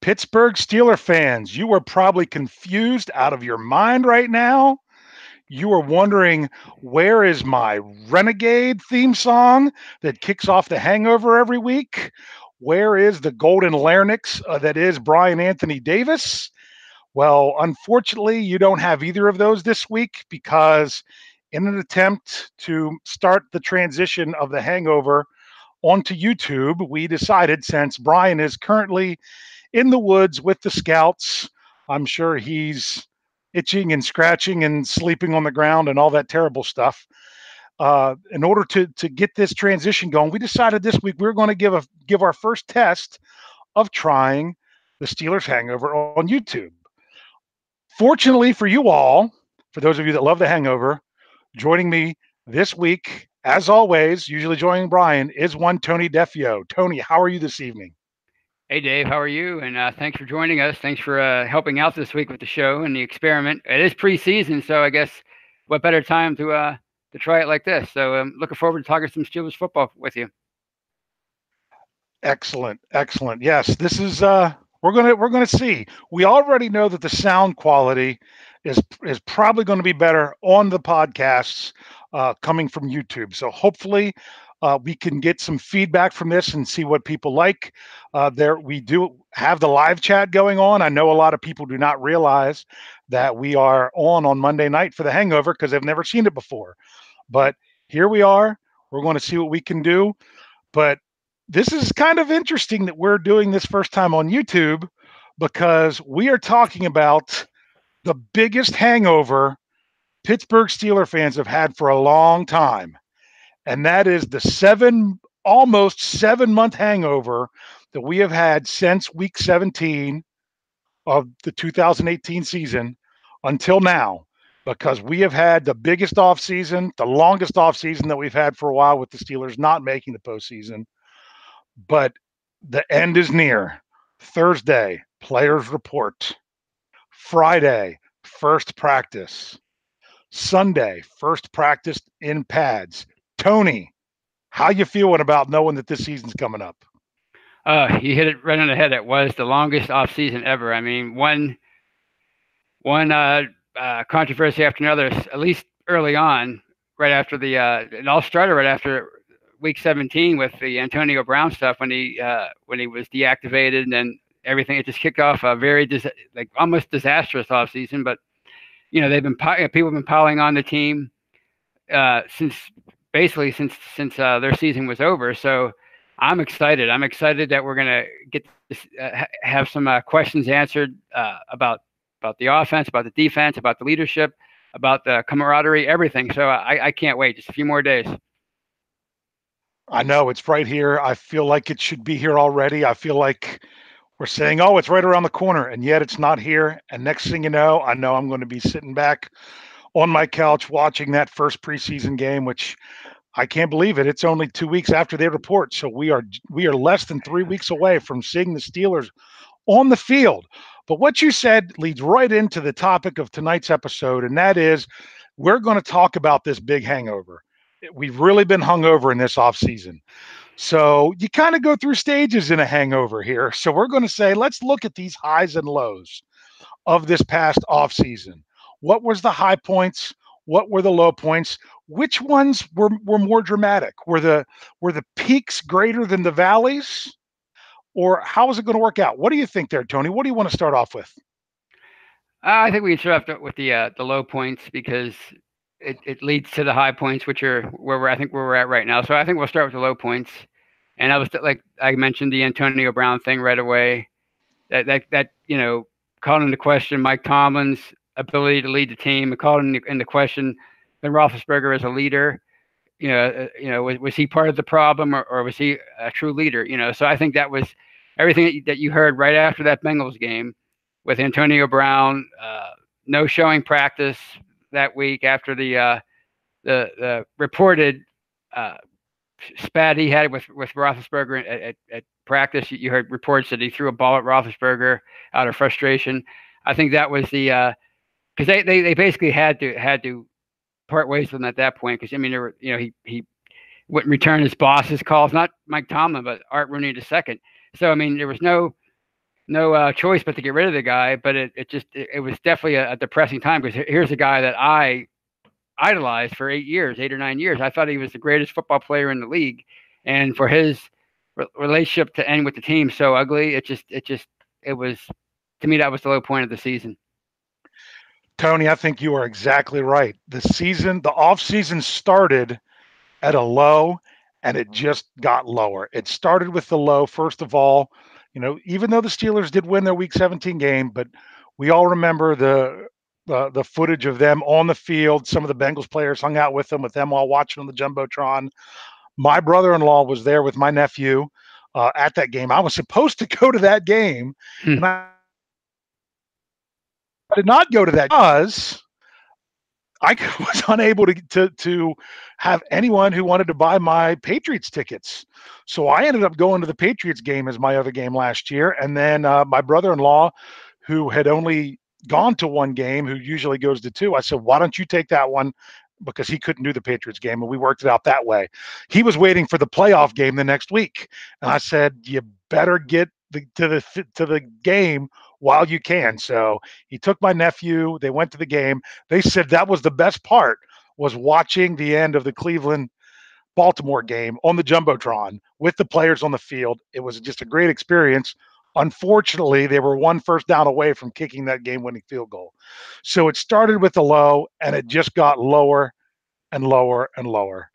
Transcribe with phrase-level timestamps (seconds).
[0.00, 4.78] Pittsburgh Steeler fans, you are probably confused out of your mind right now.
[5.48, 6.48] You are wondering
[6.80, 12.10] where is my Renegade theme song that kicks off the hangover every week?
[12.58, 16.50] Where is the golden larynx uh, that is Brian Anthony Davis?
[17.14, 21.04] Well, unfortunately, you don't have either of those this week because,
[21.52, 25.24] in an attempt to start the transition of the hangover
[25.82, 29.18] onto YouTube, we decided since Brian is currently
[29.74, 31.50] in the woods with the scouts.
[31.90, 33.06] I'm sure he's
[33.52, 37.06] itching and scratching and sleeping on the ground and all that terrible stuff.
[37.80, 41.32] Uh, in order to to get this transition going, we decided this week we are
[41.32, 43.18] going to give a give our first test
[43.74, 44.54] of trying
[45.00, 46.70] the Steelers Hangover on YouTube.
[47.98, 49.32] Fortunately for you all,
[49.72, 51.00] for those of you that love the Hangover,
[51.56, 52.14] joining me
[52.46, 56.62] this week, as always, usually joining Brian, is one Tony Defeo.
[56.68, 57.92] Tony, how are you this evening?
[58.74, 59.60] Hey, Dave, how are you?
[59.60, 60.76] And uh, thanks for joining us.
[60.78, 63.62] Thanks for uh, helping out this week with the show and the experiment.
[63.64, 65.12] It is preseason, so I guess
[65.68, 66.76] what better time to uh,
[67.12, 67.88] to try it like this?
[67.92, 70.28] So I'm um, looking forward to talking some Steelers football with you.
[72.24, 73.42] Excellent, excellent.
[73.42, 74.52] Yes, this is uh,
[74.82, 75.86] we're gonna we're gonna see.
[76.10, 78.18] We already know that the sound quality
[78.64, 81.72] is is probably going to be better on the podcasts
[82.12, 83.36] uh, coming from YouTube.
[83.36, 84.14] So hopefully
[84.64, 87.74] uh, we can get some feedback from this and see what people like.
[88.14, 90.80] Uh, there, we do have the live chat going on.
[90.80, 92.64] I know a lot of people do not realize
[93.10, 96.32] that we are on on Monday night for the Hangover because they've never seen it
[96.32, 96.76] before.
[97.28, 97.56] But
[97.88, 98.58] here we are.
[98.90, 100.14] We're going to see what we can do.
[100.72, 100.98] But
[101.46, 104.88] this is kind of interesting that we're doing this first time on YouTube
[105.36, 107.46] because we are talking about
[108.04, 109.58] the biggest hangover
[110.22, 112.96] Pittsburgh Steeler fans have had for a long time
[113.66, 117.48] and that is the seven almost seven month hangover
[117.92, 120.24] that we have had since week 17
[121.06, 122.96] of the 2018 season
[123.44, 124.26] until now
[124.64, 128.56] because we have had the biggest off season, the longest off season that we've had
[128.56, 130.84] for a while with the Steelers not making the postseason.
[131.88, 132.12] But
[132.66, 133.82] the end is near.
[134.18, 136.34] Thursday, players report.
[137.10, 139.58] Friday, first practice.
[140.30, 143.06] Sunday, first practice in pads.
[143.38, 143.92] Tony,
[144.50, 146.76] how you feeling about knowing that this season's coming up?
[147.66, 148.92] Uh, you hit it right on the head.
[148.92, 150.72] It was the longest off season ever.
[150.72, 151.56] I mean, one
[152.82, 153.42] one uh,
[153.76, 155.06] uh, controversy after another.
[155.06, 156.62] At least early on,
[156.98, 159.10] right after the uh, it all started right after
[159.60, 163.92] week 17 with the Antonio Brown stuff when he uh, when he was deactivated and
[163.92, 164.76] then everything.
[164.76, 168.04] It just kicked off a very dis- like almost disastrous off season.
[168.04, 168.18] But
[168.90, 171.10] you know they've been people have been piling on the team
[171.90, 172.54] uh, since
[173.14, 175.32] basically since since uh, their season was over.
[175.32, 175.72] So
[176.18, 176.90] I'm excited.
[176.90, 181.80] I'm excited that we're gonna get this, uh, have some uh, questions answered uh, about
[182.20, 184.34] about the offense, about the defense, about the leadership,
[184.74, 186.30] about the camaraderie, everything.
[186.32, 187.36] So I, I can't wait.
[187.36, 188.06] Just a few more days.
[189.88, 190.98] I know it's right here.
[191.00, 192.84] I feel like it should be here already.
[192.86, 193.62] I feel like
[194.18, 196.80] we're saying, oh, it's right around the corner, and yet it's not here.
[196.90, 199.30] And next thing you know, I know I'm going to be sitting back
[199.94, 202.76] on my couch watching that first preseason game, which
[203.36, 204.06] I can't believe it.
[204.06, 207.42] It's only two weeks after they report, so we are we are less than three
[207.42, 209.08] weeks away from seeing the Steelers
[209.66, 210.46] on the field.
[210.86, 214.86] But what you said leads right into the topic of tonight's episode, and that is
[215.36, 217.42] we're going to talk about this big hangover.
[217.92, 220.00] We've really been hungover in this off season.
[220.56, 223.50] So you kind of go through stages in a hangover here.
[223.52, 226.22] So we're going to say, let's look at these highs and lows
[226.86, 228.44] of this past off season.
[228.84, 230.14] What was the high points?
[230.44, 231.58] What were the low points?
[231.88, 233.94] Which ones were, were more dramatic?
[234.06, 234.44] Were the
[234.82, 237.10] were the peaks greater than the valleys?
[237.94, 239.18] Or how is it going to work out?
[239.18, 240.10] What do you think there, Tony?
[240.10, 241.10] What do you want to start off with?
[242.44, 245.14] Uh, I think we can start off with the uh, the low points because
[245.80, 248.54] it, it leads to the high points, which are where we're I think where we're
[248.54, 249.00] at right now.
[249.00, 250.30] So I think we'll start with the low points.
[250.98, 254.10] And I was like I mentioned the Antonio Brown thing right away.
[254.68, 255.86] That that that you know
[256.20, 257.80] called into question Mike Tomlin's
[258.16, 259.32] ability to lead the team.
[259.32, 260.56] It called into, into question
[261.00, 262.40] Ben Roethlisberger as a leader.
[262.98, 265.56] You know, uh, you know, was, was he part of the problem or, or was
[265.56, 266.64] he a true leader?
[266.64, 267.74] You know, so I think that was
[268.18, 270.54] everything that you, that you heard right after that Bengals game
[271.04, 272.70] with Antonio Brown, uh,
[273.06, 274.18] no showing practice
[274.72, 276.00] that week after the uh,
[276.62, 278.00] the, the reported
[278.54, 278.76] uh,
[279.58, 282.70] spat he had with with Roethlisberger at, at, at practice.
[282.70, 285.00] You heard reports that he threw a ball at Roethlisberger
[285.34, 286.24] out of frustration.
[286.64, 287.72] I think that was the uh,
[288.36, 290.26] because they, they they basically had to had to
[290.88, 292.00] part ways with him at that point.
[292.00, 293.24] Because I mean, there were, you know, he he
[293.88, 297.40] wouldn't return his boss's calls, not Mike Tomlin, but Art Rooney second.
[297.76, 298.74] So I mean, there was no
[299.46, 301.16] no uh, choice but to get rid of the guy.
[301.16, 304.16] But it, it just it, it was definitely a, a depressing time because here's a
[304.16, 305.06] guy that I
[305.78, 307.60] idolized for eight years, eight or nine years.
[307.60, 309.64] I thought he was the greatest football player in the league,
[310.04, 310.80] and for his
[311.36, 314.26] re- relationship to end with the team so ugly, it just it just
[314.62, 314.98] it was
[315.60, 316.96] to me that was the low point of the season.
[318.38, 320.16] Tony, I think you are exactly right.
[320.28, 322.58] The season, the off season started
[323.22, 324.00] at a low
[324.42, 325.88] and it just got lower.
[325.92, 327.90] It started with the low, first of all,
[328.34, 331.06] you know, even though the Steelers did win their week 17 game, but
[331.56, 332.88] we all remember the
[333.26, 335.26] the, the footage of them on the field.
[335.26, 337.72] Some of the Bengals players hung out with them, with them while watching on the
[337.72, 338.50] Jumbotron.
[339.16, 341.28] My brother in law was there with my nephew
[341.74, 342.52] uh, at that game.
[342.52, 344.72] I was supposed to go to that game, hmm.
[344.72, 345.08] and I
[347.34, 348.82] did not go to that because
[350.04, 351.94] I was unable to, to, to
[352.38, 355.24] have anyone who wanted to buy my Patriots tickets.
[355.66, 358.76] So I ended up going to the Patriots game as my other game last year.
[358.80, 360.30] And then uh, my brother in law,
[360.86, 364.58] who had only gone to one game, who usually goes to two, I said, Why
[364.58, 365.52] don't you take that one?
[366.02, 368.48] Because he couldn't do the Patriots game, and we worked it out that way.
[368.88, 371.08] He was waiting for the playoff game the next week,
[371.40, 372.20] and I said, "You
[372.50, 375.08] better get the, to the to the game
[375.40, 376.16] while you can.
[376.16, 377.98] So he took my nephew.
[378.00, 378.80] They went to the game.
[379.10, 380.58] They said that was the best part
[380.96, 382.88] was watching the end of the Cleveland
[383.56, 386.80] Baltimore game on the jumbotron with the players on the field.
[386.92, 388.34] It was just a great experience.
[388.76, 392.52] Unfortunately, they were one first down away from kicking that game-winning field goal.
[393.02, 395.92] So it started with the low, and it just got lower
[396.50, 397.70] and lower and lower.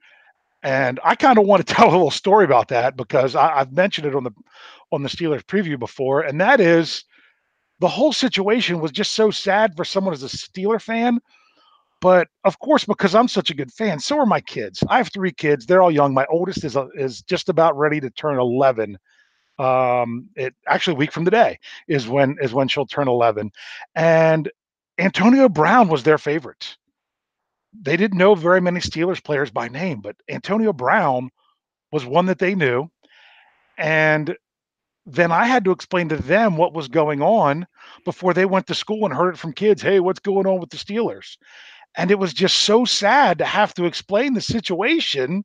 [0.64, 3.74] And I kind of want to tell a little story about that because I, have
[3.74, 4.32] mentioned it on the
[4.92, 7.04] on the Steelers preview before, and that is
[7.80, 11.20] the whole situation was just so sad for someone as a Steeler fan.
[12.02, 14.84] But of course, because I'm such a good fan, so are my kids.
[14.90, 16.14] I have three kids; they're all young.
[16.14, 18.98] My oldest is is just about ready to turn 11.
[19.58, 21.60] Um, it actually week from today
[21.90, 23.52] is when is when she'll turn 11,
[23.96, 24.50] and
[24.98, 26.78] Antonio Brown was their favorite.
[27.74, 31.30] They didn't know very many Steelers players by name, but Antonio Brown
[31.92, 32.90] was one that they knew,
[33.78, 34.36] and
[35.06, 37.66] then I had to explain to them what was going on
[38.06, 39.82] before they went to school and heard it from kids.
[39.82, 41.38] Hey, what's going on with the Steelers?
[41.98, 45.44] And it was just so sad to have to explain the situation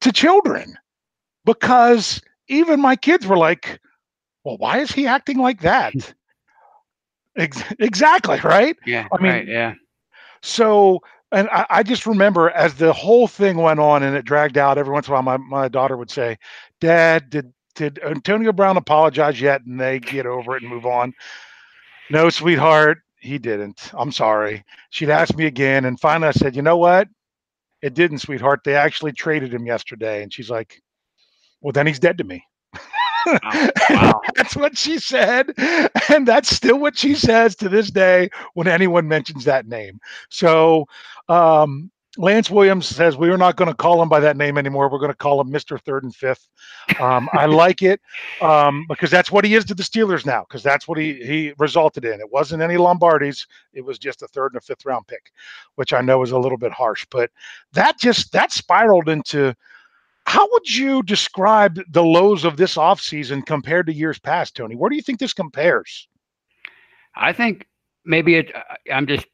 [0.00, 0.76] to children
[1.44, 3.80] because even my kids were like,
[4.44, 6.14] well, why is he acting like that?
[7.36, 8.76] Ex- exactly, right?
[8.84, 9.06] Yeah.
[9.12, 9.74] I mean, right, yeah.
[10.42, 11.00] So,
[11.32, 14.78] and I, I, just remember as the whole thing went on and it dragged out,
[14.78, 16.38] every once in a while, my, my daughter would say,
[16.80, 21.14] Dad, did did Antonio Brown apologize yet and they get over it and move on?
[22.10, 23.92] No, sweetheart, he didn't.
[23.94, 24.64] I'm sorry.
[24.90, 25.84] She'd ask me again.
[25.84, 27.08] And finally I said, you know what?
[27.80, 28.62] It didn't, sweetheart.
[28.64, 30.24] They actually traded him yesterday.
[30.24, 30.82] And she's like,
[31.60, 32.42] well, then he's dead to me.
[33.90, 34.20] Wow.
[34.36, 35.52] that's what she said.
[36.10, 40.00] And that's still what she says to this day when anyone mentions that name.
[40.30, 40.86] So,
[41.28, 44.90] um, Lance Williams says we are not going to call him by that name anymore.
[44.90, 46.48] We're going to call him Mister Third and Fifth.
[46.98, 48.00] Um, I like it
[48.40, 50.44] um, because that's what he is to the Steelers now.
[50.48, 52.20] Because that's what he he resulted in.
[52.20, 53.46] It wasn't any Lombardi's.
[53.72, 55.30] It was just a third and a fifth round pick,
[55.76, 57.06] which I know is a little bit harsh.
[57.10, 57.30] But
[57.72, 59.54] that just that spiraled into.
[60.28, 64.76] How would you describe the lows of this offseason compared to years past, Tony?
[64.76, 66.06] Where do you think this compares?
[67.16, 67.66] I think
[68.04, 69.24] maybe it, uh, uh, I'm just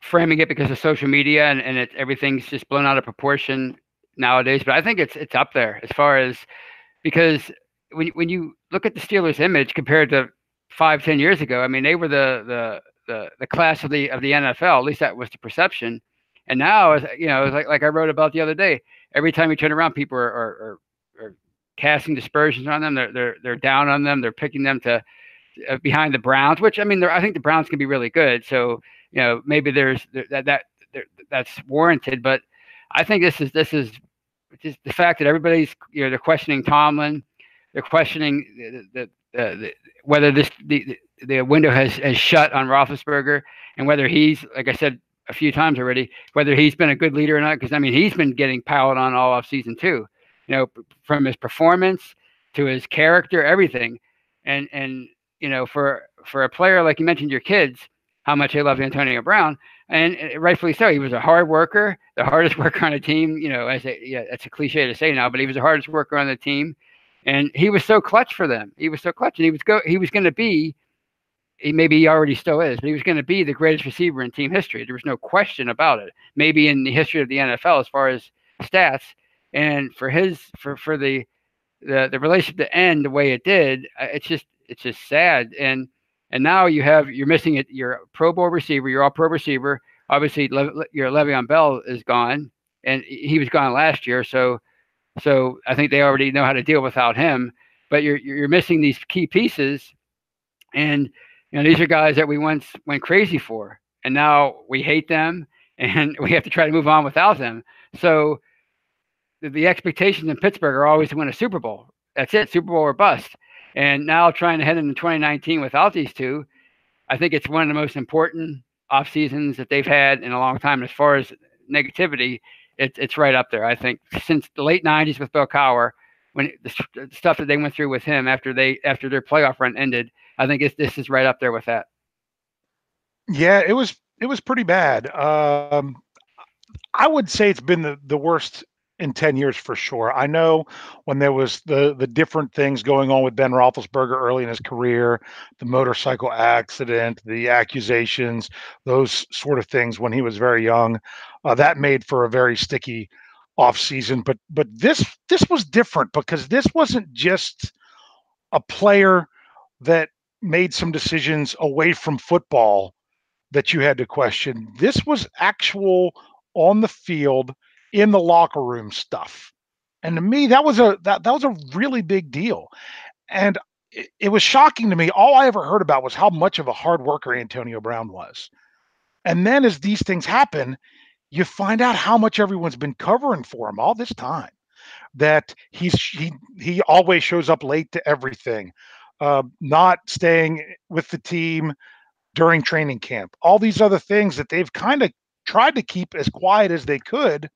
[0.00, 3.76] framing it because of social media and, and it, everything's just blown out of proportion
[4.16, 4.62] nowadays.
[4.64, 6.38] But I think it's it's up there as far as
[7.02, 7.50] because
[7.92, 10.28] when when you look at the Steelers' image compared to
[10.70, 14.10] five ten years ago, I mean they were the the the, the class of the
[14.10, 14.78] of the NFL.
[14.78, 16.00] At least that was the perception.
[16.46, 18.80] And now, you know, like like I wrote about the other day,
[19.14, 20.78] every time you turn around, people are are,
[21.20, 21.34] are, are
[21.76, 22.94] casting dispersions on them.
[22.94, 24.20] They're they're they're down on them.
[24.20, 25.02] They're picking them to
[25.68, 28.44] uh, behind the Browns, which I mean, I think the Browns can be really good.
[28.44, 28.80] So
[29.12, 32.42] you know maybe there's that that that that's warranted, but
[32.92, 33.90] I think this is this is
[34.62, 37.22] just the fact that everybody's you know they're questioning Tomlin,
[37.72, 39.72] they're questioning the, the, the
[40.04, 43.42] whether this the the window has, has shut on Roethlisberger
[43.76, 47.14] and whether he's like I said a few times already whether he's been a good
[47.14, 50.06] leader or not because I mean he's been getting piled on all off season too,
[50.46, 50.66] you know
[51.04, 52.14] from his performance
[52.54, 53.98] to his character everything,
[54.44, 55.08] and and
[55.40, 57.88] you know for for a player like you mentioned your kids
[58.28, 59.56] how much they love Antonio Brown,
[59.88, 60.92] and eh, rightfully so.
[60.92, 63.38] He was a hard worker, the hardest worker on the team.
[63.38, 65.62] You know, as a, yeah, that's a cliche to say now, but he was the
[65.62, 66.76] hardest worker on the team,
[67.24, 68.70] and he was so clutch for them.
[68.76, 69.80] He was so clutch, and he was go.
[69.86, 70.74] He was going to be.
[71.58, 74.22] He maybe he already still is, but he was going to be the greatest receiver
[74.22, 74.84] in team history.
[74.84, 76.12] There was no question about it.
[76.36, 78.30] Maybe in the history of the NFL as far as
[78.62, 79.02] stats,
[79.52, 81.26] and for his for for the
[81.82, 85.52] the the relationship to end the way it did, uh, it's just it's just sad.
[85.58, 85.88] And
[86.30, 87.68] and now you have you're missing it.
[87.70, 89.80] Your Pro Bowl receiver, your All Pro receiver.
[90.10, 92.50] Obviously, Le, your Le'Veon Bell is gone,
[92.84, 94.22] and he was gone last year.
[94.22, 94.60] So
[95.20, 97.52] so I think they already know how to deal without him.
[97.90, 99.82] But you're you're missing these key pieces,
[100.74, 101.10] and
[101.50, 105.08] you know these are guys that we once went crazy for, and now we hate
[105.08, 105.46] them,
[105.78, 107.62] and we have to try to move on without them.
[107.98, 108.40] So
[109.40, 111.88] the, the expectations in Pittsburgh are always to win a Super Bowl.
[112.16, 113.36] That's it, Super Bowl or bust.
[113.76, 116.44] And now trying to head into 2019 without these two,
[117.08, 120.38] I think it's one of the most important off seasons that they've had in a
[120.38, 120.82] long time.
[120.82, 121.32] As far as
[121.72, 122.40] negativity,
[122.76, 123.64] it, it's right up there.
[123.64, 125.90] I think since the late 90s with Bill Cowher,
[126.32, 129.60] when the, the stuff that they went through with him after they after their playoff
[129.60, 131.86] run ended, I think this is right up there with that.
[133.28, 135.14] Yeah, it was it was pretty bad.
[135.14, 135.96] Um,
[136.94, 138.64] I would say it's been the, the worst
[138.98, 140.12] in 10 years for sure.
[140.12, 140.64] I know
[141.04, 144.60] when there was the the different things going on with Ben Roethlisberger early in his
[144.60, 145.20] career,
[145.58, 148.50] the motorcycle accident, the accusations,
[148.84, 150.98] those sort of things when he was very young,
[151.44, 153.08] uh, that made for a very sticky
[153.56, 154.22] off season.
[154.22, 157.72] But but this this was different because this wasn't just
[158.52, 159.28] a player
[159.80, 160.08] that
[160.42, 162.94] made some decisions away from football
[163.50, 164.68] that you had to question.
[164.78, 166.12] This was actual
[166.54, 167.54] on the field
[167.92, 169.52] in the locker room stuff.
[170.02, 172.68] And to me, that was a that that was a really big deal.
[173.28, 173.58] And
[173.90, 175.10] it, it was shocking to me.
[175.10, 178.50] All I ever heard about was how much of a hard worker Antonio Brown was.
[179.24, 180.78] And then as these things happen,
[181.30, 184.50] you find out how much everyone's been covering for him all this time.
[185.14, 188.72] That he's he he always shows up late to everything,
[189.20, 191.74] uh, not staying with the team
[192.34, 193.34] during training camp.
[193.42, 195.10] All these other things that they've kind of
[195.46, 197.48] tried to keep as quiet as they could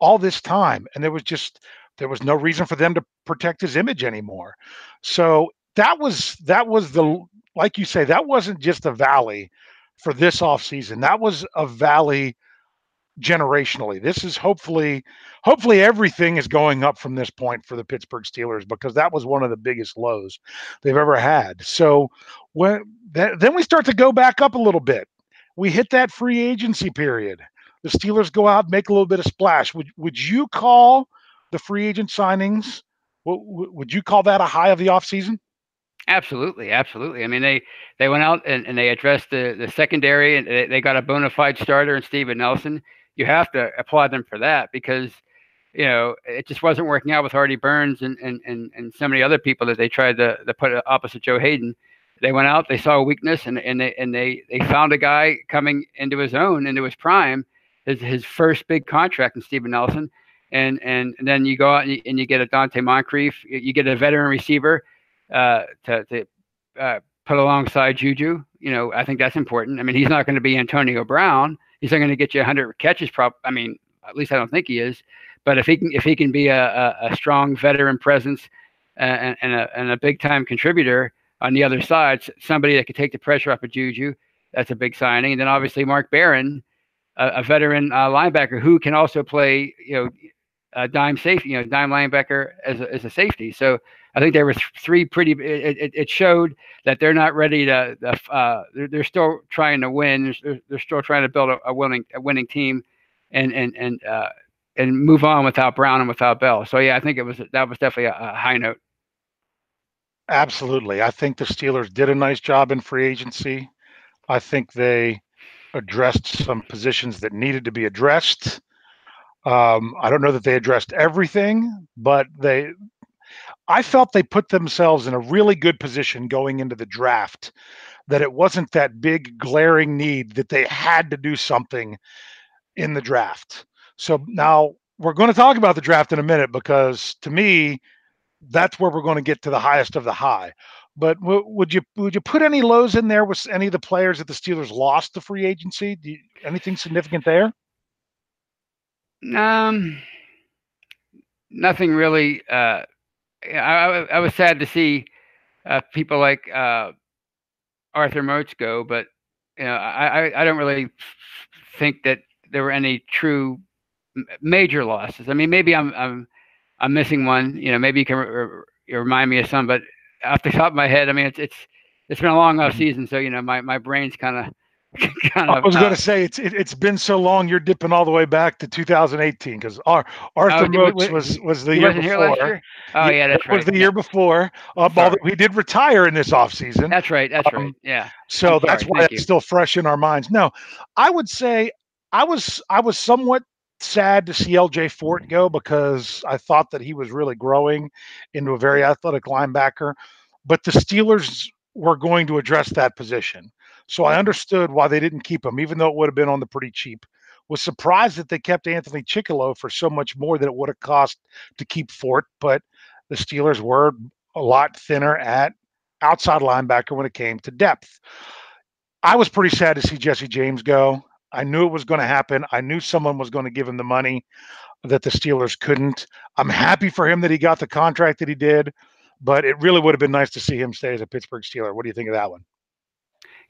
[0.00, 1.60] all this time and there was just
[1.98, 4.54] there was no reason for them to protect his image anymore
[5.02, 7.18] so that was that was the
[7.56, 9.50] like you say that wasn't just a valley
[9.98, 12.36] for this offseason that was a valley
[13.20, 15.04] generationally this is hopefully
[15.42, 19.26] hopefully everything is going up from this point for the pittsburgh steelers because that was
[19.26, 20.38] one of the biggest lows
[20.82, 22.08] they've ever had so
[22.52, 25.06] when then we start to go back up a little bit
[25.56, 27.40] we hit that free agency period
[27.82, 29.74] the Steelers go out, make a little bit of splash.
[29.74, 31.08] Would would you call
[31.50, 32.82] the free agent signings?
[33.24, 35.38] Would, would you call that a high of the offseason?
[36.08, 37.24] Absolutely, absolutely.
[37.24, 37.62] I mean, they
[37.98, 41.02] they went out and, and they addressed the the secondary, and they, they got a
[41.02, 42.82] bona fide starter in Steven Nelson.
[43.16, 45.10] You have to applaud them for that because
[45.72, 49.08] you know it just wasn't working out with Artie Burns and and and, and so
[49.08, 51.74] many other people that they tried to, to put opposite Joe Haden.
[52.22, 54.98] they went out, they saw a weakness, and, and they and they they found a
[54.98, 57.44] guy coming into his own, into his prime,
[57.84, 60.10] his his first big contract in Steven Nelson,
[60.52, 63.44] and and, and then you go out and you, and you, get a Donte Moncrief,
[63.44, 64.84] you get a veteran receiver
[65.32, 66.26] uh, to to
[66.78, 68.42] uh, put alongside Juju.
[68.58, 69.80] You know, I think that's important.
[69.80, 71.56] I mean, he's not going to be Antonio Brown.
[71.80, 73.10] He's not going to get you 100 catches.
[73.10, 73.38] Prop.
[73.44, 73.76] I mean,
[74.08, 75.02] at least I don't think he is.
[75.44, 78.42] But if he can if he can be a, a, a strong veteran presence
[78.96, 82.96] and, and a and a big time contributor on the other side, somebody that could
[82.96, 84.14] take the pressure off of Juju.
[84.52, 85.32] That's a big signing.
[85.32, 86.62] And then obviously Mark Barron,
[87.16, 90.10] a, a veteran uh, linebacker who can also play, you know,
[90.74, 93.52] a dime safety, you know, dime linebacker as a, as a safety.
[93.52, 93.78] So
[94.14, 95.32] I think there were th- three pretty.
[95.32, 97.96] It, it, it, showed that they're not ready to.
[98.30, 100.34] Uh, they're, they're still trying to win.
[100.42, 102.82] They're, they're still trying to build a, a, winning a winning team,
[103.30, 104.28] and and and uh,
[104.76, 106.64] and move on without Brown and without Bell.
[106.64, 108.78] So yeah, I think it was that was definitely a, a high note.
[110.28, 113.68] Absolutely, I think the Steelers did a nice job in free agency.
[114.28, 115.20] I think they
[115.74, 118.60] addressed some positions that needed to be addressed.
[119.44, 122.70] Um, I don't know that they addressed everything, but they,
[123.70, 127.52] I felt they put themselves in a really good position going into the draft.
[128.08, 131.96] That it wasn't that big glaring need that they had to do something
[132.74, 133.66] in the draft.
[133.96, 137.78] So now we're going to talk about the draft in a minute because to me,
[138.50, 140.52] that's where we're going to get to the highest of the high.
[140.96, 143.78] But w- would you would you put any lows in there with any of the
[143.78, 145.96] players that the Steelers lost to free agency?
[146.02, 147.52] You, anything significant there?
[149.36, 150.02] Um,
[151.50, 152.42] nothing really.
[152.50, 152.82] Uh,
[153.44, 155.06] I, I was sad to see
[155.66, 156.92] uh, people like uh,
[157.94, 159.06] Arthur Moats go, but
[159.58, 160.88] you know, I, I don't really
[161.78, 162.20] think that
[162.50, 163.58] there were any true
[164.40, 165.28] major losses.
[165.28, 166.28] I mean, maybe I'm I'm
[166.80, 167.56] I'm missing one.
[167.56, 169.82] You know, maybe you can re- re- remind me of some, but
[170.24, 171.56] off the top of my head, I mean, it's it's
[172.08, 174.52] it's been a long off season, so you know, my my brain's kind of
[175.30, 177.48] kind of, I was going to say it's it, has been so long.
[177.48, 180.04] You're dipping all the way back to 2018 because our
[180.34, 182.36] Arthur oh, was was the year before.
[182.36, 182.62] Year?
[182.94, 183.56] Oh yeah, that's right.
[183.58, 183.78] Was the yeah.
[183.78, 184.50] year before?
[184.76, 186.90] Uh, although he did retire in this offseason.
[186.90, 187.30] That's right.
[187.30, 187.74] That's um, right.
[187.84, 188.10] Yeah.
[188.28, 189.18] So I'm that's sorry, why it's you.
[189.18, 190.28] still fresh in our minds.
[190.30, 190.50] No,
[190.96, 191.70] I would say
[192.12, 193.44] I was I was somewhat
[193.78, 197.90] sad to see LJ Fort go because I thought that he was really growing
[198.34, 199.94] into a very athletic linebacker.
[200.44, 203.52] But the Steelers were going to address that position.
[203.90, 206.38] So I understood why they didn't keep him, even though it would have been on
[206.38, 207.04] the pretty cheap.
[207.48, 210.78] Was surprised that they kept Anthony Chickillo for so much more than it would have
[210.78, 211.18] cost
[211.58, 212.62] to keep Fort, but
[213.08, 213.90] the Steelers were
[214.36, 215.54] a lot thinner at
[216.02, 217.98] outside linebacker when it came to depth.
[219.02, 221.02] I was pretty sad to see Jesse James go.
[221.32, 222.44] I knew it was going to happen.
[222.52, 224.24] I knew someone was going to give him the money
[224.84, 226.06] that the Steelers couldn't.
[226.36, 228.72] I'm happy for him that he got the contract that he did,
[229.20, 231.74] but it really would have been nice to see him stay as a Pittsburgh Steeler.
[231.74, 232.44] What do you think of that one?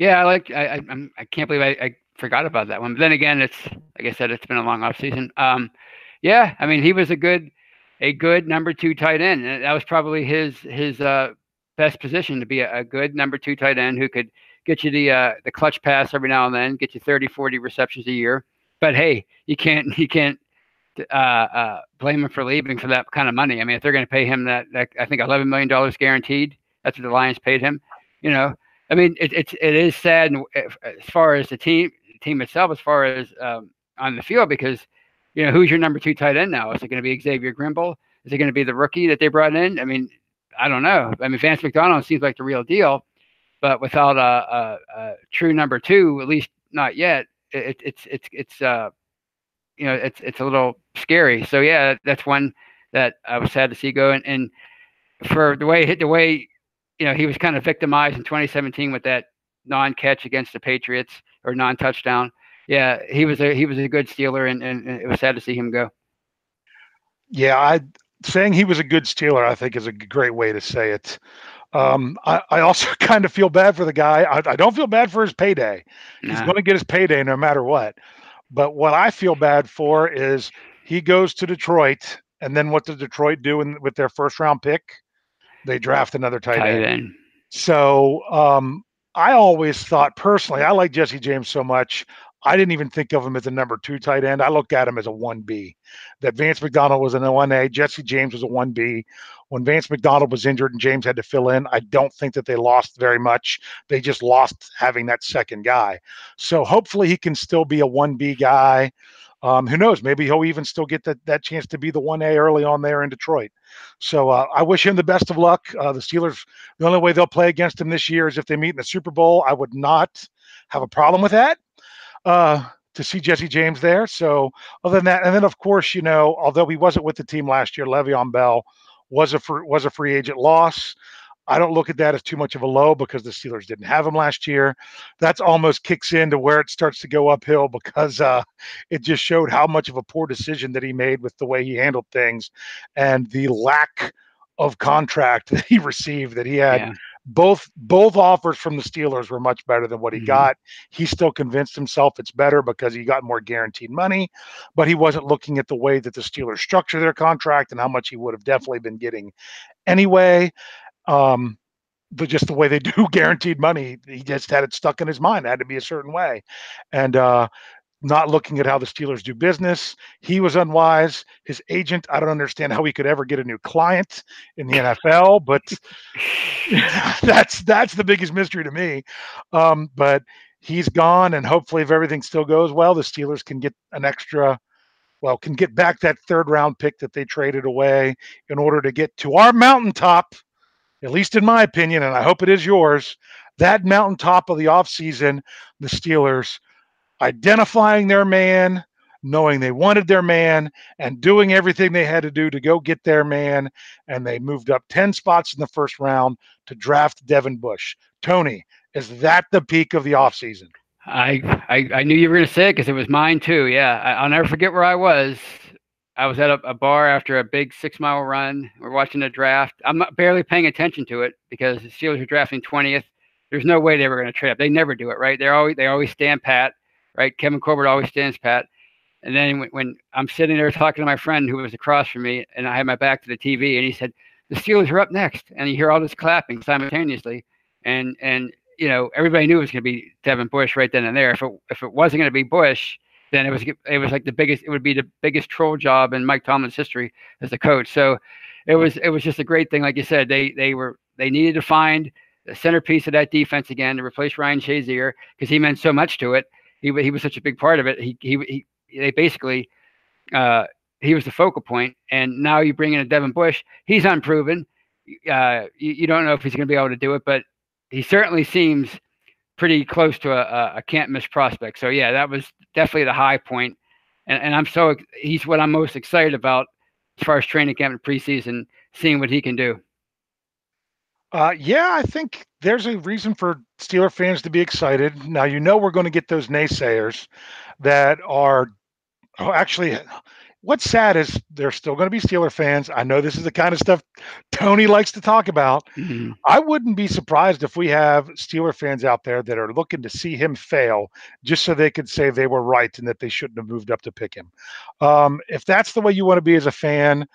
[0.00, 0.50] Yeah, I like.
[0.50, 2.94] I I, I'm, can't believe I, I forgot about that one.
[2.94, 3.56] But then again, it's
[3.98, 5.30] like I said, it's been a long off season.
[5.36, 5.70] Um,
[6.22, 7.50] yeah, I mean, he was a good,
[8.00, 9.44] a good number two tight end.
[9.44, 11.34] And that was probably his his uh,
[11.76, 14.30] best position to be a, a good number two tight end who could
[14.64, 17.58] get you the uh, the clutch pass every now and then, get you 30, 40
[17.58, 18.46] receptions a year.
[18.80, 20.38] But hey, you can't you can't
[21.10, 23.60] uh, uh, blame him for leaving for that kind of money.
[23.60, 25.98] I mean, if they're going to pay him that, that, I think eleven million dollars
[25.98, 27.82] guaranteed, that's what the Lions paid him.
[28.22, 28.54] You know,
[28.90, 32.80] I mean, it, it's it is sad as far as the team team itself, as
[32.80, 34.80] far as um, on the field, because
[35.34, 36.72] you know who's your number two tight end now?
[36.72, 37.94] Is it going to be Xavier Grimble?
[38.24, 39.78] Is it going to be the rookie that they brought in?
[39.78, 40.08] I mean,
[40.58, 41.12] I don't know.
[41.20, 43.06] I mean, Vance McDonald seems like the real deal,
[43.60, 48.28] but without a, a, a true number two, at least not yet, it, it's it's
[48.32, 48.90] it's uh,
[49.76, 51.44] you know it's it's a little scary.
[51.44, 52.52] So yeah, that's one
[52.92, 54.10] that I was sad to see go.
[54.10, 54.50] And, and
[55.26, 56.48] for the way hit the way
[57.00, 59.24] you know he was kind of victimized in 2017 with that
[59.64, 61.12] non-catch against the Patriots
[61.44, 62.30] or non-touchdown.
[62.68, 65.40] Yeah, he was a he was a good Steeler, and, and, it was sad to
[65.40, 65.88] see him go.
[67.30, 67.80] Yeah, I
[68.22, 71.18] saying he was a good Steeler, I think, is a great way to say it.
[71.72, 74.22] Um, I, I, also kind of feel bad for the guy.
[74.22, 75.84] I, I don't feel bad for his payday.
[76.22, 76.34] Nah.
[76.34, 77.96] He's going to get his payday no matter what.
[78.50, 80.50] But what I feel bad for is
[80.84, 84.62] he goes to Detroit, and then what does Detroit do in, with their first round
[84.62, 84.82] pick?
[85.66, 86.84] They draft another tight, tight end.
[86.84, 87.14] end.
[87.50, 92.06] So um, I always thought personally, I like Jesse James so much.
[92.42, 94.40] I didn't even think of him as a number two tight end.
[94.40, 95.74] I look at him as a 1B.
[96.20, 99.04] That Vance McDonald was an 1A, Jesse James was a 1B.
[99.48, 102.46] When Vance McDonald was injured and James had to fill in, I don't think that
[102.46, 103.60] they lost very much.
[103.88, 105.98] They just lost having that second guy.
[106.38, 108.92] So hopefully he can still be a 1B guy.
[109.42, 110.02] Um, who knows?
[110.02, 113.02] Maybe he'll even still get that, that chance to be the 1A early on there
[113.02, 113.50] in Detroit.
[113.98, 115.66] So uh, I wish him the best of luck.
[115.78, 116.44] Uh, the Steelers,
[116.78, 118.84] the only way they'll play against him this year is if they meet in the
[118.84, 119.44] Super Bowl.
[119.46, 120.22] I would not
[120.68, 121.58] have a problem with that
[122.24, 124.06] uh, to see Jesse James there.
[124.06, 124.50] So
[124.84, 127.48] other than that, and then of course, you know, although he wasn't with the team
[127.48, 128.62] last year, Le'Veon Bell
[129.08, 130.94] was a free, was a free agent loss.
[131.50, 133.84] I don't look at that as too much of a low because the Steelers didn't
[133.84, 134.74] have him last year.
[135.18, 138.42] That's almost kicks into where it starts to go uphill because uh,
[138.88, 141.64] it just showed how much of a poor decision that he made with the way
[141.64, 142.50] he handled things
[142.96, 144.14] and the lack
[144.58, 146.36] of contract that he received.
[146.36, 146.94] That he had yeah
[147.26, 150.26] both both offers from the Steelers were much better than what he mm-hmm.
[150.26, 150.56] got.
[150.90, 154.28] He still convinced himself it's better because he got more guaranteed money,
[154.74, 157.88] but he wasn't looking at the way that the Steelers structure their contract and how
[157.88, 159.32] much he would have definitely been getting
[159.86, 160.50] anyway.
[161.10, 161.58] Um,
[162.12, 165.20] the just the way they do guaranteed money, he just had it stuck in his
[165.20, 165.46] mind.
[165.46, 166.42] It had to be a certain way,
[166.92, 167.48] and uh,
[168.02, 169.94] not looking at how the Steelers do business.
[170.20, 171.24] He was unwise.
[171.44, 174.24] His agent, I don't understand how he could ever get a new client
[174.56, 175.62] in the NFL, but
[177.22, 179.02] that's that's the biggest mystery to me.
[179.52, 180.22] Um, but
[180.60, 184.58] he's gone, and hopefully, if everything still goes well, the Steelers can get an extra.
[185.22, 188.14] Well, can get back that third round pick that they traded away
[188.48, 190.34] in order to get to our mountaintop,
[191.02, 193.16] at least in my opinion, and I hope it is yours.
[193.58, 195.40] That mountaintop of the offseason,
[195.80, 196.58] the Steelers
[197.20, 198.84] identifying their man,
[199.22, 203.02] knowing they wanted their man, and doing everything they had to do to go get
[203.04, 203.68] their man.
[204.08, 207.96] And they moved up 10 spots in the first round to draft Devin Bush.
[208.22, 210.68] Tony, is that the peak of the offseason?
[211.06, 213.66] I, I, I knew you were going to say it because it was mine too.
[213.66, 215.38] Yeah, I, will never forget where I was.
[216.20, 218.70] I was at a, a, bar after a big six mile run.
[218.78, 219.74] We're watching the draft.
[219.84, 223.04] I'm barely paying attention to it because the Steelers are drafting 20th.
[223.50, 224.58] There's no way they were going to trade up.
[224.58, 225.38] They never do it, right?
[225.38, 226.74] They're always they always stand pat
[227.16, 227.36] right?
[227.36, 228.66] Kevin Colbert always stands pat.
[229.22, 232.22] And then when, when, I'm sitting there talking to my friend who was across from
[232.22, 234.14] me, and I had my back to the TV, and he said,
[234.48, 237.44] "The Steelers are up next," and you hear all this clapping simultaneously,
[237.84, 241.04] and and you know, everybody knew it was going to be Devin Bush right then
[241.04, 241.32] and there.
[241.32, 242.96] If it if it wasn't going to be Bush,
[243.32, 244.64] then it was it was like the biggest.
[244.64, 247.92] It would be the biggest troll job in Mike Tomlin's history as a coach.
[247.92, 248.18] So
[248.66, 249.82] it was it was just a great thing.
[249.82, 252.10] Like you said, they they were they needed to find
[252.46, 256.18] the centerpiece of that defense again to replace Ryan Shazier because he meant so much
[256.18, 256.46] to it.
[256.80, 258.00] He he was such a big part of it.
[258.00, 259.68] He he, he they basically.
[260.32, 260.64] Uh,
[261.00, 263.64] he was the focal point, and now you bring in a Devin Bush.
[263.86, 264.66] He's unproven.
[265.30, 267.42] Uh, you, you don't know if he's going to be able to do it, but
[267.90, 268.90] he certainly seems
[269.60, 271.78] pretty close to a, a can't miss prospect.
[271.78, 273.76] So yeah, that was definitely the high point.
[274.26, 276.66] And, and I'm so he's what I'm most excited about
[277.20, 279.78] as far as training camp and preseason, seeing what he can do.
[281.32, 285.28] Uh, yeah, I think there's a reason for Steeler fans to be excited.
[285.28, 287.28] Now you know we're going to get those naysayers
[287.80, 288.72] that are
[289.40, 289.98] oh, actually
[290.62, 292.90] what's sad is there's still going to be Steeler fans.
[292.94, 294.02] I know this is the kind of stuff
[294.52, 295.88] Tony likes to talk about.
[295.96, 296.32] Mm-hmm.
[296.46, 300.10] I wouldn't be surprised if we have Steeler fans out there that are looking to
[300.10, 301.10] see him fail
[301.44, 304.02] just so they could say they were right and that they shouldn't have moved up
[304.02, 304.50] to pick him.
[305.00, 307.26] Um, if that's the way you want to be as a fan,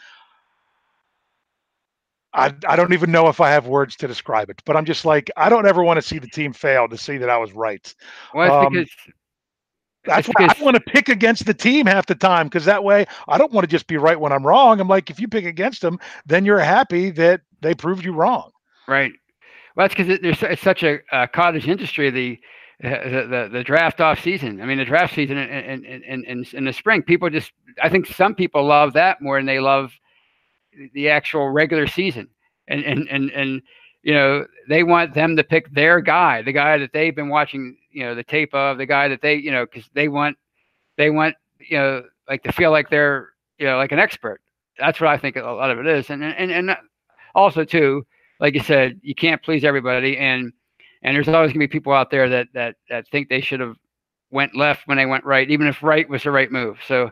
[2.34, 5.06] I, I don't even know if I have words to describe it, but I'm just
[5.06, 7.54] like, I don't ever want to see the team fail to see that I was
[7.54, 7.96] right.
[8.34, 8.90] Well, um, because
[10.06, 13.06] that's why I want to pick against the team half the time because that way
[13.28, 14.80] I don't want to just be right when I'm wrong.
[14.80, 18.52] I'm like, if you pick against them, then you're happy that they proved you wrong.
[18.88, 19.12] Right.
[19.76, 22.10] Well, that's because there's it's such a, a cottage industry.
[22.10, 22.39] The,
[22.82, 24.62] the the the draft off season.
[24.62, 27.04] I mean, the draft season in in, in in in the spring.
[27.04, 29.91] People just, I think some people love that more than they love
[30.94, 32.30] the actual regular season.
[32.68, 33.62] And and and and
[34.04, 37.76] you know, they want them to pick their guy, the guy that they've been watching
[37.95, 40.38] you know the tape of the guy that they you know because they want
[40.97, 44.41] they want you know like to feel like they're you know like an expert.
[44.77, 46.75] That's what I think a lot of it is, and and and uh,
[47.34, 48.05] also too,
[48.41, 50.51] like you said, you can't please everybody, and
[51.03, 53.77] and there's always gonna be people out there that that that think they should have
[54.29, 56.77] went left when they went right, even if right was the right move.
[56.86, 57.10] So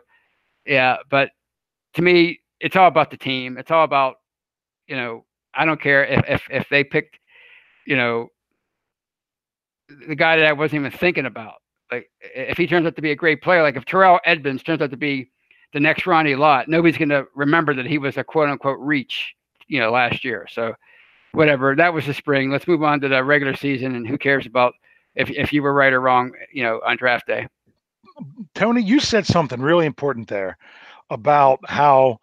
[0.66, 1.30] yeah, but
[1.94, 3.56] to me, it's all about the team.
[3.56, 4.16] It's all about
[4.86, 7.18] you know I don't care if if if they picked
[7.86, 8.28] you know
[9.88, 11.54] the guy that I wasn't even thinking about.
[11.90, 14.80] Like if he turns out to be a great player, like if Terrell Edmunds turns
[14.80, 15.30] out to be
[15.72, 19.34] the next Ronnie Lott, nobody's going to remember that he was a quote unquote reach,
[19.66, 20.46] you know, last year.
[20.50, 20.74] So
[21.32, 22.50] whatever, that was the spring.
[22.50, 24.74] Let's move on to the regular season, and who cares about
[25.14, 27.46] if if you were right or wrong, you know, on draft day.
[28.54, 30.56] Tony, you said something really important there
[31.10, 32.18] about how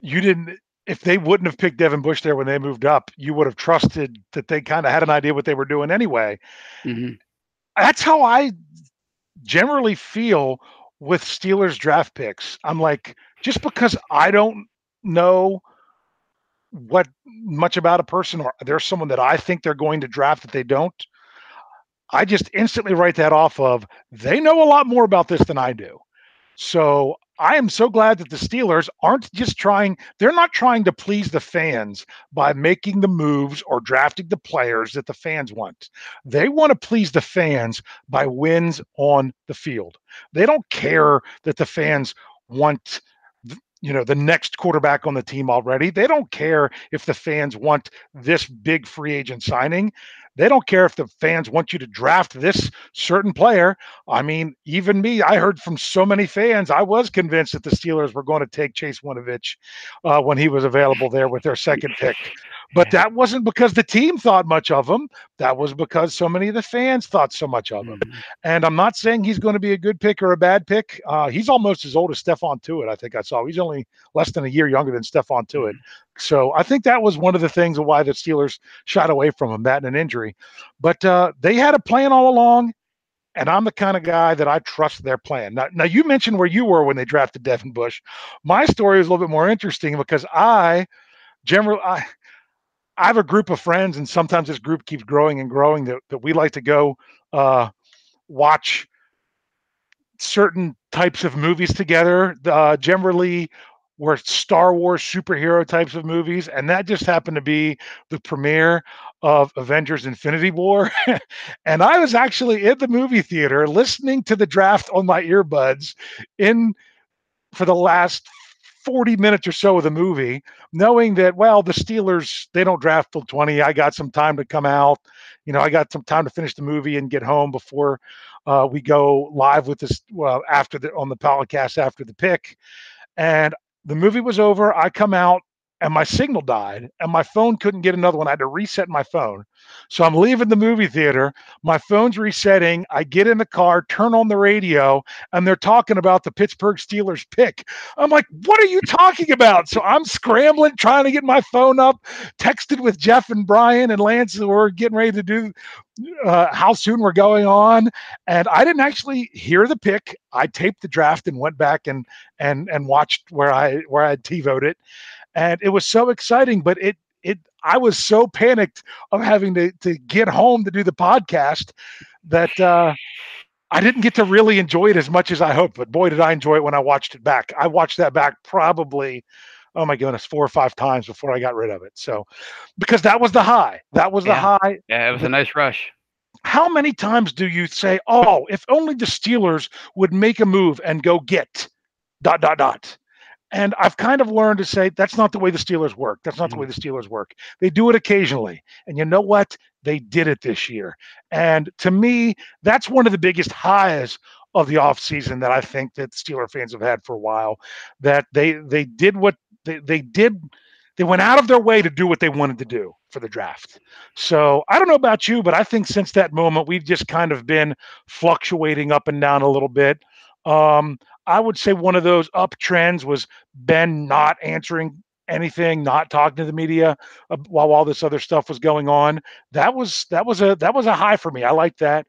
[0.00, 3.34] you didn't if they wouldn't have picked Devin Bush there when they moved up, you
[3.34, 6.38] would have trusted that they kind of had an idea what they were doing anyway.
[6.84, 7.14] Mm-hmm.
[7.76, 8.52] That's how I
[9.42, 10.58] generally feel
[11.00, 12.58] with Steelers draft picks.
[12.64, 14.66] I'm like, just because I don't
[15.02, 15.60] know
[16.70, 20.42] what much about a person or there's someone that I think they're going to draft
[20.42, 20.94] that they don't,
[22.10, 25.58] I just instantly write that off of they know a lot more about this than
[25.58, 25.98] I do.
[26.56, 30.92] So I am so glad that the Steelers aren't just trying, they're not trying to
[30.92, 35.90] please the fans by making the moves or drafting the players that the fans want.
[36.24, 39.98] They want to please the fans by wins on the field.
[40.32, 42.14] They don't care that the fans
[42.48, 43.00] want
[43.82, 45.90] you know the next quarterback on the team already.
[45.90, 49.92] They don't care if the fans want this big free agent signing.
[50.36, 53.76] They don't care if the fans want you to draft this certain player.
[54.08, 57.70] I mean, even me, I heard from so many fans, I was convinced that the
[57.70, 59.56] Steelers were going to take Chase Winovich
[60.04, 62.16] uh, when he was available there with their second pick.
[62.74, 65.08] But that wasn't because the team thought much of him.
[65.42, 67.98] That was because so many of the fans thought so much of him.
[67.98, 68.18] Mm-hmm.
[68.44, 71.00] And I'm not saying he's going to be a good pick or a bad pick.
[71.04, 73.44] Uh, he's almost as old as Stephon Tuitt, I think I saw.
[73.44, 75.72] He's only less than a year younger than Stephon Tuitt.
[75.72, 76.16] Mm-hmm.
[76.16, 79.30] So I think that was one of the things of why the Steelers shot away
[79.30, 80.36] from him, that and an injury.
[80.80, 82.72] But uh, they had a plan all along.
[83.34, 85.54] And I'm the kind of guy that I trust their plan.
[85.54, 88.00] Now, now you mentioned where you were when they drafted Devin Bush.
[88.44, 90.86] My story is a little bit more interesting because I
[91.44, 92.04] generally I
[92.96, 95.84] I have a group of friends, and sometimes this group keeps growing and growing.
[95.84, 96.96] That, that we like to go
[97.32, 97.70] uh,
[98.28, 98.86] watch
[100.18, 102.36] certain types of movies together.
[102.44, 103.50] Uh, generally,
[103.98, 107.78] were Star Wars superhero types of movies, and that just happened to be
[108.10, 108.82] the premiere
[109.22, 110.90] of Avengers: Infinity War.
[111.64, 115.94] and I was actually in the movie theater listening to the draft on my earbuds
[116.38, 116.74] in
[117.54, 118.28] for the last
[118.84, 120.42] 40 minutes or so of the movie,
[120.72, 123.62] knowing that, well, the Steelers, they don't draft till 20.
[123.62, 124.98] I got some time to come out.
[125.44, 128.00] You know, I got some time to finish the movie and get home before
[128.46, 132.56] uh, we go live with this, well, after the, on the podcast after the pick.
[133.16, 134.74] And the movie was over.
[134.74, 135.42] I come out
[135.82, 138.28] and my signal died and my phone couldn't get another one.
[138.28, 139.44] I had to reset my phone.
[139.90, 141.32] So I'm leaving the movie theater.
[141.64, 142.86] My phone's resetting.
[142.90, 146.76] I get in the car, turn on the radio, and they're talking about the Pittsburgh
[146.76, 147.66] Steelers pick.
[147.96, 149.68] I'm like, what are you talking about?
[149.68, 151.96] So I'm scrambling, trying to get my phone up,
[152.38, 154.38] texted with Jeff and Brian and Lance.
[154.38, 155.52] We're getting ready to do
[156.24, 157.90] uh, how soon we're going on.
[158.28, 160.16] And I didn't actually hear the pick.
[160.32, 162.06] I taped the draft and went back and
[162.38, 164.78] and and watched where I where I had TiVoed it
[165.34, 166.60] and it was so exciting.
[166.60, 170.82] But it it I was so panicked of having to to get home to do
[170.82, 171.72] the podcast
[172.24, 172.94] that uh,
[173.70, 175.76] I didn't get to really enjoy it as much as I hoped.
[175.76, 177.52] But boy, did I enjoy it when I watched it back.
[177.58, 179.24] I watched that back probably.
[179.74, 181.92] Oh my goodness, four or five times before I got rid of it.
[181.94, 182.26] So,
[182.76, 184.34] because that was the high, that was yeah.
[184.34, 184.78] the high.
[184.86, 185.90] Yeah, it was a nice rush
[186.44, 190.80] how many times do you say, "Oh, if only the Steelers would make a move
[190.84, 191.68] and go get
[192.20, 192.96] dot dot dot,"
[193.52, 196.20] And I've kind of learned to say that's not the way the Steelers work.
[196.24, 196.74] That's not the way mm.
[196.74, 197.34] the Steelers work.
[197.60, 198.62] They do it occasionally.
[198.86, 199.56] And you know what?
[199.82, 200.96] They did it this year.
[201.30, 204.18] And to me, that's one of the biggest highs
[204.54, 207.56] of the offseason that I think that Steeler fans have had for a while.
[208.00, 210.40] That they they did what they, they did
[210.96, 213.28] they went out of their way to do what they wanted to do for the
[213.28, 213.80] draft.
[214.14, 217.32] So I don't know about you, but I think since that moment we've just kind
[217.32, 217.74] of been
[218.08, 220.02] fluctuating up and down a little bit.
[220.44, 226.36] Um, I would say one of those uptrends was Ben not answering anything, not talking
[226.36, 226.96] to the media
[227.30, 229.20] uh, while all this other stuff was going on.
[229.52, 231.44] That was that was a that was a high for me.
[231.44, 232.06] I like that.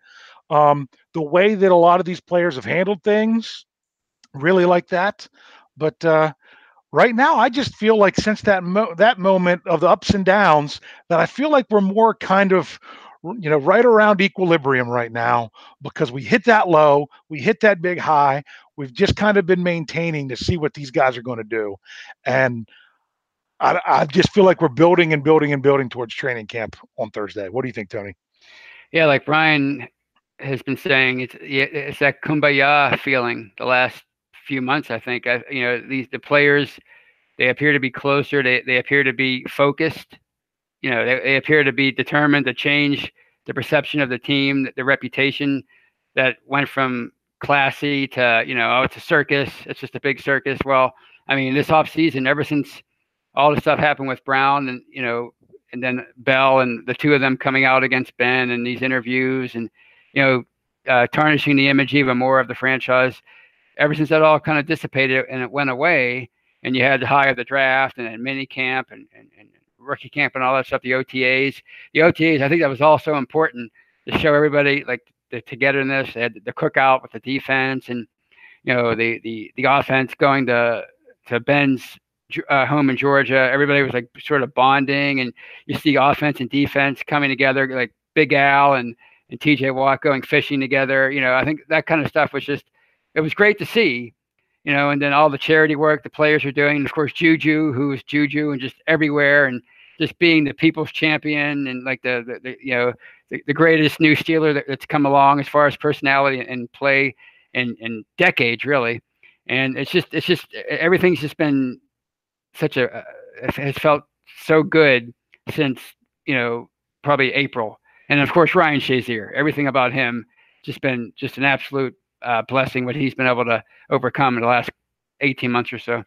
[0.50, 3.66] Um, the way that a lot of these players have handled things,
[4.34, 5.28] really like that.
[5.78, 6.34] But uh,
[6.92, 10.26] right now, I just feel like since that mo- that moment of the ups and
[10.26, 12.80] downs, that I feel like we're more kind of
[13.40, 15.50] you know right around equilibrium right now
[15.82, 18.44] because we hit that low we hit that big high
[18.78, 21.76] we've just kind of been maintaining to see what these guys are going to do.
[22.26, 22.68] And
[23.60, 27.12] I, I just feel like we're building and building and building towards training camp on
[27.12, 27.50] thursday.
[27.50, 28.14] What do you think tony?
[28.92, 29.88] Yeah like brian
[30.40, 34.04] has been saying it's it's that kumbaya feeling the last
[34.46, 35.26] few months i think.
[35.26, 36.78] I, you know these the players
[37.38, 40.18] they appear to be closer they, they appear to be focused.
[40.82, 43.10] You know, they, they appear to be determined to change
[43.46, 45.64] the perception of the team, the reputation
[46.16, 47.13] that went from
[47.44, 49.52] classy to, you know, oh, it's a circus.
[49.66, 50.58] It's just a big circus.
[50.66, 50.94] Well,
[51.28, 52.82] I mean, this off season, ever since
[53.36, 55.34] all the stuff happened with Brown and, you know,
[55.72, 59.56] and then Bell and the two of them coming out against Ben and these interviews
[59.56, 59.70] and,
[60.14, 60.44] you know,
[60.88, 63.22] uh, tarnishing the image even more of the franchise.
[63.78, 66.30] Ever since that all kind of dissipated and it went away,
[66.64, 69.50] and you had the high of the draft and then mini camp and, and, and
[69.78, 71.62] rookie camp and all that stuff, the OTAs.
[71.94, 73.72] The OTAs, I think that was also important
[74.08, 76.14] to show everybody like the togetherness.
[76.14, 78.08] They had the cookout with the defense and
[78.64, 80.84] you know the the the offense going to
[81.28, 81.84] to Ben's
[82.50, 83.50] uh, home in Georgia.
[83.52, 85.34] Everybody was like sort of bonding, and
[85.66, 88.96] you see offense and defense coming together, like Big Al and
[89.30, 91.12] and TJ Watt going fishing together.
[91.12, 92.66] You know, I think that kind of stuff was just
[93.16, 94.14] it was great to see
[94.64, 96.78] you know, and then all the charity work the players are doing.
[96.78, 99.46] And of course, Juju, who is Juju and just everywhere.
[99.46, 99.62] And
[100.04, 102.94] just being the people's champion and like the, the, the you know
[103.30, 107.16] the, the, greatest new Steeler that, that's come along as far as personality and play
[107.54, 109.02] in in decades really,
[109.48, 111.80] and it's just it's just everything's just been
[112.54, 113.04] such a uh,
[113.56, 114.04] has felt
[114.42, 115.14] so good
[115.52, 115.80] since
[116.26, 116.70] you know
[117.02, 120.26] probably April, and of course Ryan Shazier, everything about him
[120.66, 124.48] just been just an absolute uh, blessing what he's been able to overcome in the
[124.48, 124.70] last
[125.22, 126.04] 18 months or so.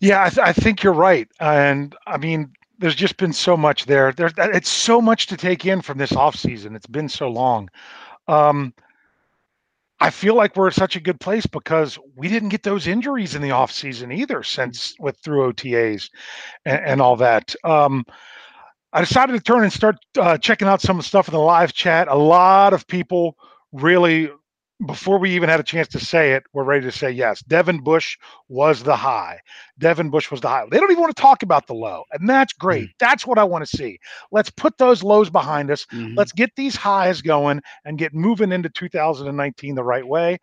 [0.00, 3.86] Yeah, I, th- I think you're right, and I mean, there's just been so much
[3.86, 4.12] there.
[4.12, 6.76] There's it's so much to take in from this off season.
[6.76, 7.68] It's been so long.
[8.28, 8.74] Um,
[9.98, 13.34] I feel like we're in such a good place because we didn't get those injuries
[13.34, 16.10] in the off season either, since with through OTAs
[16.66, 17.54] and, and all that.
[17.64, 18.04] Um,
[18.92, 21.40] I decided to turn and start uh, checking out some of the stuff in the
[21.40, 22.08] live chat.
[22.08, 23.36] A lot of people
[23.72, 24.30] really
[24.84, 27.40] before we even had a chance to say it, we're ready to say yes.
[27.42, 29.40] Devin Bush was the high.
[29.78, 30.66] Devin Bush was the high.
[30.70, 32.84] They don't even want to talk about the low, and that's great.
[32.84, 32.96] Mm-hmm.
[32.98, 33.98] That's what I want to see.
[34.30, 35.86] Let's put those lows behind us.
[35.86, 36.14] Mm-hmm.
[36.16, 40.38] Let's get these highs going and get moving into 2019 the right way.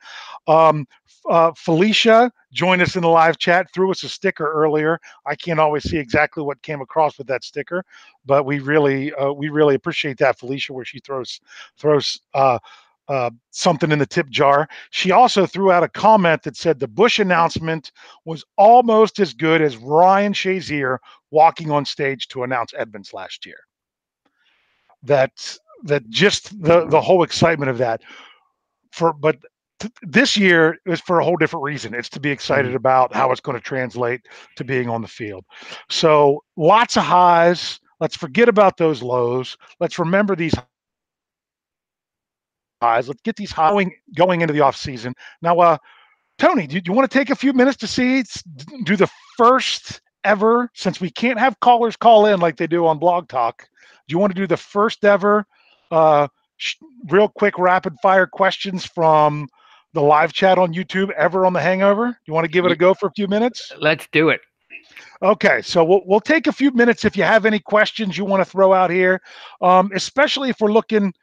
[0.47, 0.87] Um,
[1.29, 4.99] uh, Felicia joined us in the live chat, threw us a sticker earlier.
[5.25, 7.85] I can't always see exactly what came across with that sticker,
[8.25, 11.39] but we really, uh, we really appreciate that, Felicia, where she throws
[11.77, 12.19] throws.
[12.33, 12.57] Uh,
[13.07, 14.67] uh, something in the tip jar.
[14.91, 17.91] She also threw out a comment that said the Bush announcement
[18.25, 20.97] was almost as good as Ryan Shazier
[21.31, 23.59] walking on stage to announce Edmunds last year.
[25.03, 28.01] That that just the the whole excitement of that.
[28.91, 29.37] For but
[30.01, 31.93] this year is for a whole different reason.
[31.93, 32.77] It's to be excited mm-hmm.
[32.77, 34.21] about how it's going to translate
[34.55, 35.43] to being on the field.
[35.89, 37.79] So lots of highs.
[37.99, 39.57] Let's forget about those lows.
[39.79, 40.55] Let's remember these
[42.83, 43.07] highs.
[43.07, 45.13] Let's get these going, going into the off season.
[45.41, 45.77] Now, uh,
[46.37, 48.23] Tony, do, do you want to take a few minutes to see
[48.83, 52.99] do the first ever since we can't have callers call in like they do on
[52.99, 53.67] Blog Talk?
[54.07, 55.45] Do you want to do the first ever
[55.91, 56.75] uh, sh-
[57.09, 59.47] real quick rapid fire questions from
[59.93, 62.17] the live chat on YouTube ever on the Hangover?
[62.25, 63.71] You want to give it a go for a few minutes?
[63.79, 64.41] Let's do it.
[65.21, 68.41] Okay, so we'll, we'll take a few minutes if you have any questions you want
[68.41, 69.21] to throw out here,
[69.61, 71.13] um, especially if we're looking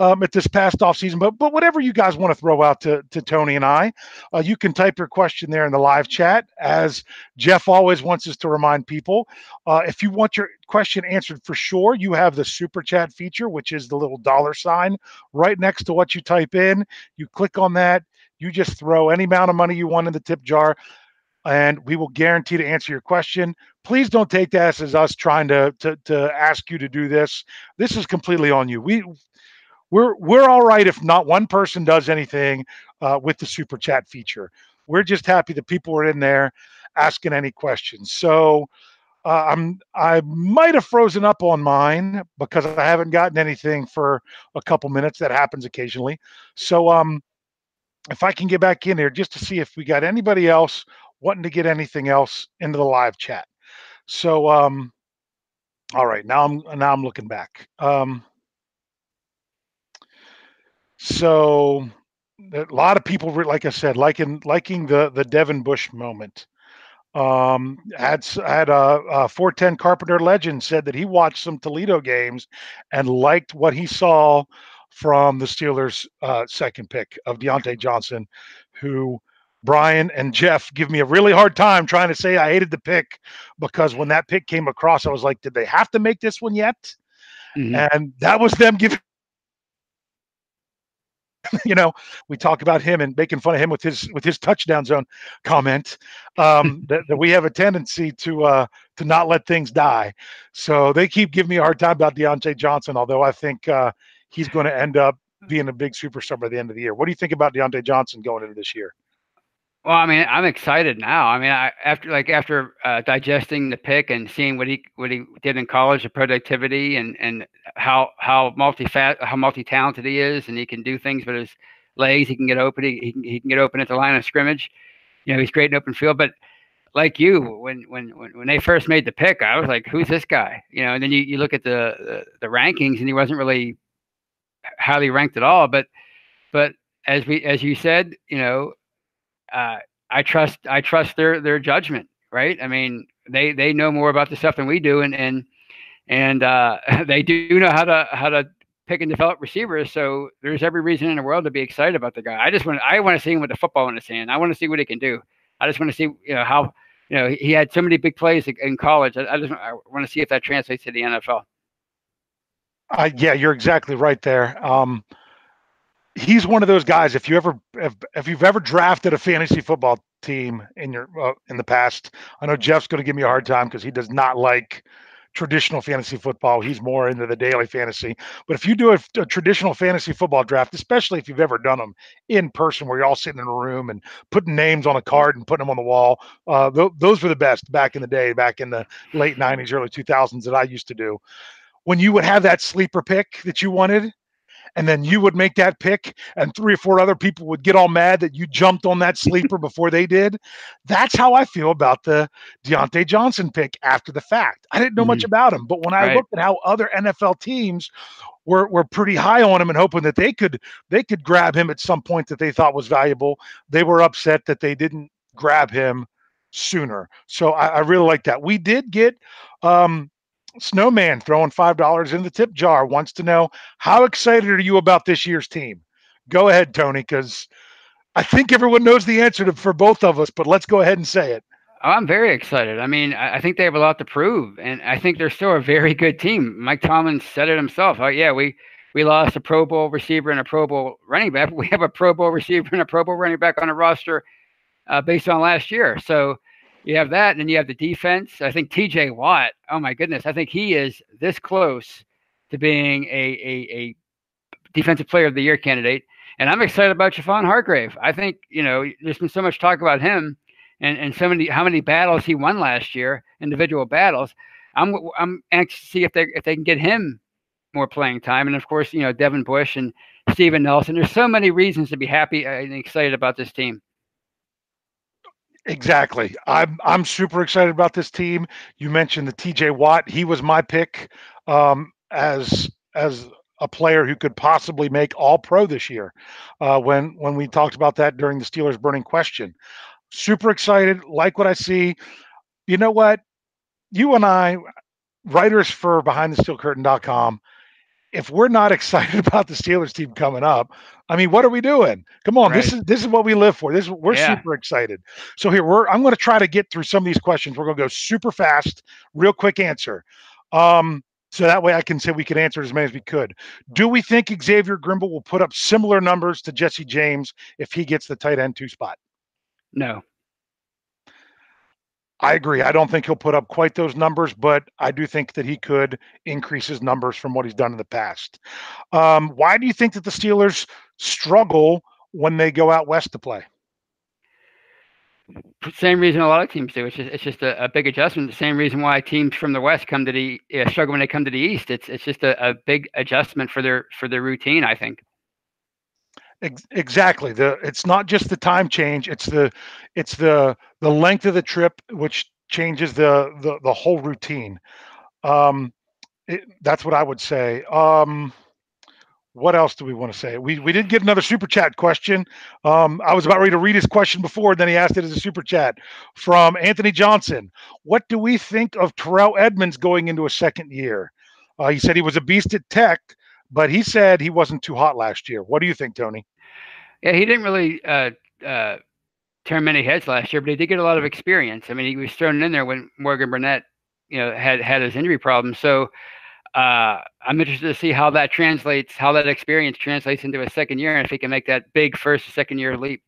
[0.00, 1.18] um, at this past off season.
[1.20, 3.92] But but whatever you guys want to throw out to, to Tony and I,
[4.34, 6.48] uh, you can type your question there in the live chat.
[6.60, 7.04] As
[7.36, 9.28] Jeff always wants us to remind people,
[9.66, 13.48] uh, if you want your question answered for sure, you have the super chat feature,
[13.48, 14.96] which is the little dollar sign
[15.34, 16.84] right next to what you type in.
[17.16, 18.02] You click on that.
[18.38, 20.76] You just throw any amount of money you want in the tip jar
[21.46, 23.54] and we will guarantee to answer your question.
[23.84, 27.44] Please don't take that as us trying to, to to ask you to do this.
[27.78, 28.80] This is completely on you.
[28.80, 29.02] We
[29.90, 32.64] we're we're all right if not one person does anything
[33.00, 34.50] uh, with the super chat feature.
[34.86, 36.52] We're just happy that people are in there
[36.96, 38.12] asking any questions.
[38.12, 38.66] So
[39.24, 44.22] uh, I'm I might have frozen up on mine because I haven't gotten anything for
[44.54, 45.18] a couple minutes.
[45.18, 46.18] That happens occasionally.
[46.54, 47.22] So um,
[48.10, 50.84] if I can get back in there just to see if we got anybody else
[51.20, 53.46] wanting to get anything else into the live chat.
[54.06, 54.92] So um,
[55.94, 57.68] all right, now I'm now I'm looking back.
[57.78, 58.24] Um,
[61.02, 61.88] so
[62.52, 66.46] a lot of people, like I said, liking liking the the Devin Bush moment.
[67.14, 72.46] Um, had had a, a 410 Carpenter legend said that he watched some Toledo games
[72.92, 74.44] and liked what he saw
[74.90, 78.28] from the Steelers' uh, second pick of Diontae Johnson,
[78.74, 79.18] who
[79.64, 82.78] Brian and Jeff give me a really hard time trying to say I hated the
[82.78, 83.18] pick
[83.58, 86.40] because when that pick came across, I was like, did they have to make this
[86.40, 86.94] one yet?
[87.56, 87.74] Mm-hmm.
[87.74, 89.00] And that was them giving
[91.64, 91.92] you know,
[92.28, 95.04] we talk about him and making fun of him with his with his touchdown zone
[95.44, 95.98] comment.
[96.38, 100.12] Um, that, that, we have a tendency to uh, to not let things die.
[100.52, 103.92] So they keep giving me a hard time about Diontae Johnson, although I think uh,
[104.30, 106.94] he's going to end up being a big superstar by the end of the year.
[106.94, 108.94] What do you think about Diontae Johnson going into this year?
[109.84, 111.26] Well, I mean, I'm excited now.
[111.28, 115.10] I mean, I, after like after uh, digesting the pick and seeing what he what
[115.10, 120.20] he did in college, the productivity and and how how multi how multi talented he
[120.20, 121.50] is, and he can do things with his
[121.96, 122.28] legs.
[122.28, 122.84] He can get open.
[122.84, 124.70] He, he can he can get open at the line of scrimmage.
[125.24, 126.18] You know, he's great in open field.
[126.18, 126.32] But
[126.94, 130.08] like you, when when when, when they first made the pick, I was like, who's
[130.08, 130.62] this guy?
[130.70, 133.38] You know, and then you, you look at the, the the rankings, and he wasn't
[133.38, 133.78] really
[134.78, 135.68] highly ranked at all.
[135.68, 135.86] But
[136.52, 136.74] but
[137.06, 138.74] as we as you said, you know
[139.52, 139.78] uh,
[140.10, 142.58] I trust I trust their their judgment, right?
[142.62, 145.44] I mean, they they know more about the stuff than we do, and and
[146.08, 148.48] and uh, they do know how to how to
[148.86, 149.92] pick and develop receivers.
[149.92, 152.42] So there's every reason in the world to be excited about the guy.
[152.42, 154.30] I just want I want to see him with the football in his hand.
[154.30, 155.20] I want to see what he can do.
[155.60, 156.72] I just want to see you know how
[157.08, 159.16] you know he had so many big plays in college.
[159.16, 161.42] I, I just I want to see if that translates to the NFL.
[162.90, 164.64] Uh, yeah, you're exactly right there.
[164.66, 165.04] Um,
[166.14, 167.14] he's one of those guys.
[167.14, 171.32] If you ever if, if you've ever drafted a fantasy football team in your uh,
[171.48, 173.90] in the past, I know Jeff's going to give me a hard time because he
[173.90, 174.84] does not like
[175.32, 176.60] traditional fantasy football.
[176.60, 178.16] He's more into the daily fantasy.
[178.48, 181.78] But if you do a, a, traditional fantasy football draft, especially if you've ever done
[181.78, 181.94] them
[182.28, 185.36] in person, where you're all sitting in a room and putting names on a card
[185.36, 186.18] and putting them on the wall,
[186.48, 189.72] uh, th- those were the best back in the day, back in the late '90s,
[189.72, 191.18] early 2000s that I used to do.
[191.84, 194.12] When you would have that sleeper pick that you wanted,
[194.76, 197.76] and then you would make that pick and three or four other people would get
[197.76, 200.36] all mad that you jumped on that sleeper before they did.
[200.84, 202.28] That's how I feel about the
[202.64, 204.66] Diontae Johnson pick after the fact.
[204.72, 205.08] I didn't know mm-hmm.
[205.08, 206.16] much about him, but when I right.
[206.16, 207.90] looked at how other NFL teams
[208.46, 211.70] were were pretty high on him and hoping that they could they could grab him
[211.70, 215.70] at some point that they thought was valuable, they were upset that they didn't grab
[215.70, 216.06] him
[216.50, 217.08] sooner.
[217.26, 218.42] So I, I really like that.
[218.42, 219.16] We did get
[219.62, 220.10] um
[220.58, 224.76] Snowman throwing five dollars in the tip jar wants to know how excited are you
[224.76, 225.80] about this year's team?
[226.28, 227.48] Go ahead, Tony, because
[228.16, 230.98] I think everyone knows the answer to, for both of us, but let's go ahead
[230.98, 231.44] and say it.
[231.82, 232.78] I'm very excited.
[232.78, 235.56] I mean, I think they have a lot to prove, and I think they're still
[235.56, 236.60] a very good team.
[236.60, 237.98] Mike Tomlin said it himself.
[238.00, 238.56] Oh, yeah, we
[238.94, 241.50] we lost a Pro Bowl receiver and a Pro Bowl running back.
[241.54, 244.24] We have a Pro Bowl receiver and a Pro Bowl running back on the roster
[244.88, 245.98] uh, based on last year.
[246.04, 246.36] So
[246.84, 248.40] you have that, and then you have the defense.
[248.40, 252.04] I think TJ Watt, oh my goodness, I think he is this close
[252.50, 253.96] to being a, a, a
[254.72, 256.04] defensive player of the year candidate.
[256.38, 257.96] And I'm excited about Javon Hargrave.
[258.02, 260.36] I think, you know, there's been so much talk about him
[260.80, 264.34] and, and so many how many battles he won last year, individual battles.
[264.74, 267.20] I'm I'm anxious to see if they if they can get him
[267.74, 268.46] more playing time.
[268.46, 269.92] And of course, you know, Devin Bush and
[270.32, 270.94] Steven Nelson.
[270.94, 273.82] There's so many reasons to be happy and excited about this team.
[275.66, 276.34] Exactly.
[276.46, 278.46] I'm I'm super excited about this team.
[278.78, 280.08] You mentioned the TJ Watt.
[280.08, 281.10] He was my pick
[281.46, 283.28] um, as as
[283.60, 286.12] a player who could possibly make All Pro this year.
[286.60, 289.54] Uh, when when we talked about that during the Steelers burning question,
[290.10, 291.04] super excited.
[291.04, 291.96] Like what I see.
[292.66, 293.20] You know what?
[293.90, 294.56] You and I,
[295.24, 297.40] writers for BehindTheSteelCurtain.com,
[298.12, 300.72] if we're not excited about the Steelers team coming up,
[301.08, 302.04] I mean, what are we doing?
[302.24, 302.56] Come on, right.
[302.62, 303.72] this is this is what we live for.
[303.72, 304.36] This we're yeah.
[304.36, 305.02] super excited.
[305.36, 307.56] So here we're I'm going to try to get through some of these questions.
[307.56, 308.82] We're going to go super fast,
[309.14, 310.04] real quick answer.
[310.52, 311.02] Um,
[311.32, 313.34] so that way I can say we can answer as many as we could.
[313.72, 317.84] Do we think Xavier Grimble will put up similar numbers to Jesse James if he
[317.84, 318.98] gets the tight end two spot?
[319.72, 320.02] No.
[322.22, 322.62] I agree.
[322.62, 325.56] I don't think he'll put up quite those numbers, but I do think that he
[325.56, 328.38] could increase his numbers from what he's done in the past.
[328.92, 330.66] Um, why do you think that the Steelers
[330.98, 333.44] struggle when they go out west to play?
[335.74, 336.86] Same reason a lot of teams do.
[336.86, 338.30] It's just it's just a, a big adjustment.
[338.30, 341.06] The same reason why teams from the west come to the uh, struggle when they
[341.06, 341.70] come to the east.
[341.70, 344.64] It's it's just a, a big adjustment for their for their routine.
[344.64, 345.04] I think.
[346.42, 347.32] Exactly.
[347.32, 349.08] The it's not just the time change.
[349.08, 349.50] It's the
[349.96, 354.58] it's the the length of the trip which changes the the the whole routine.
[355.24, 355.72] Um,
[356.28, 357.64] it, that's what I would say.
[357.64, 358.32] Um,
[359.34, 360.38] what else do we want to say?
[360.38, 362.26] We we did get another super chat question.
[362.64, 365.04] Um, I was about ready to read his question before, and then he asked it
[365.04, 365.78] as a super chat
[366.16, 367.52] from Anthony Johnson.
[367.84, 371.12] What do we think of Terrell Edmunds going into a second year?
[371.58, 373.00] Uh, he said he was a beast at Tech,
[373.50, 375.42] but he said he wasn't too hot last year.
[375.44, 376.26] What do you think, Tony?
[377.02, 378.10] Yeah, he didn't really uh,
[378.44, 378.76] uh,
[379.44, 381.66] turn many heads last year, but he did get a lot of experience.
[381.68, 383.64] I mean, he was thrown in there when Morgan Burnett,
[384.08, 385.54] you know, had had his injury problem.
[385.54, 385.88] So
[386.54, 390.78] uh, I'm interested to see how that translates, how that experience translates into a second
[390.78, 393.02] year, and if he can make that big first second year leap.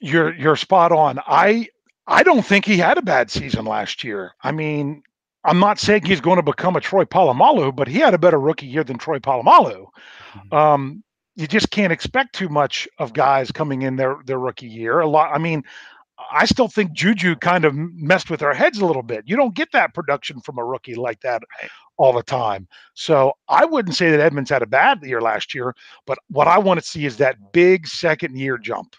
[0.00, 1.18] You're you're spot on.
[1.26, 1.68] I
[2.06, 4.34] I don't think he had a bad season last year.
[4.42, 5.02] I mean,
[5.44, 8.38] I'm not saying he's going to become a Troy Polamalu, but he had a better
[8.38, 9.86] rookie year than Troy Polamalu.
[10.34, 10.54] Mm-hmm.
[10.54, 11.02] Um,
[11.38, 14.98] you just can't expect too much of guys coming in their their rookie year.
[14.98, 15.30] A lot.
[15.32, 15.62] I mean,
[16.32, 19.22] I still think Juju kind of messed with our heads a little bit.
[19.24, 21.42] You don't get that production from a rookie like that
[21.96, 22.66] all the time.
[22.94, 25.76] So I wouldn't say that Edmunds had a bad year last year,
[26.06, 28.96] but what I want to see is that big second year jump.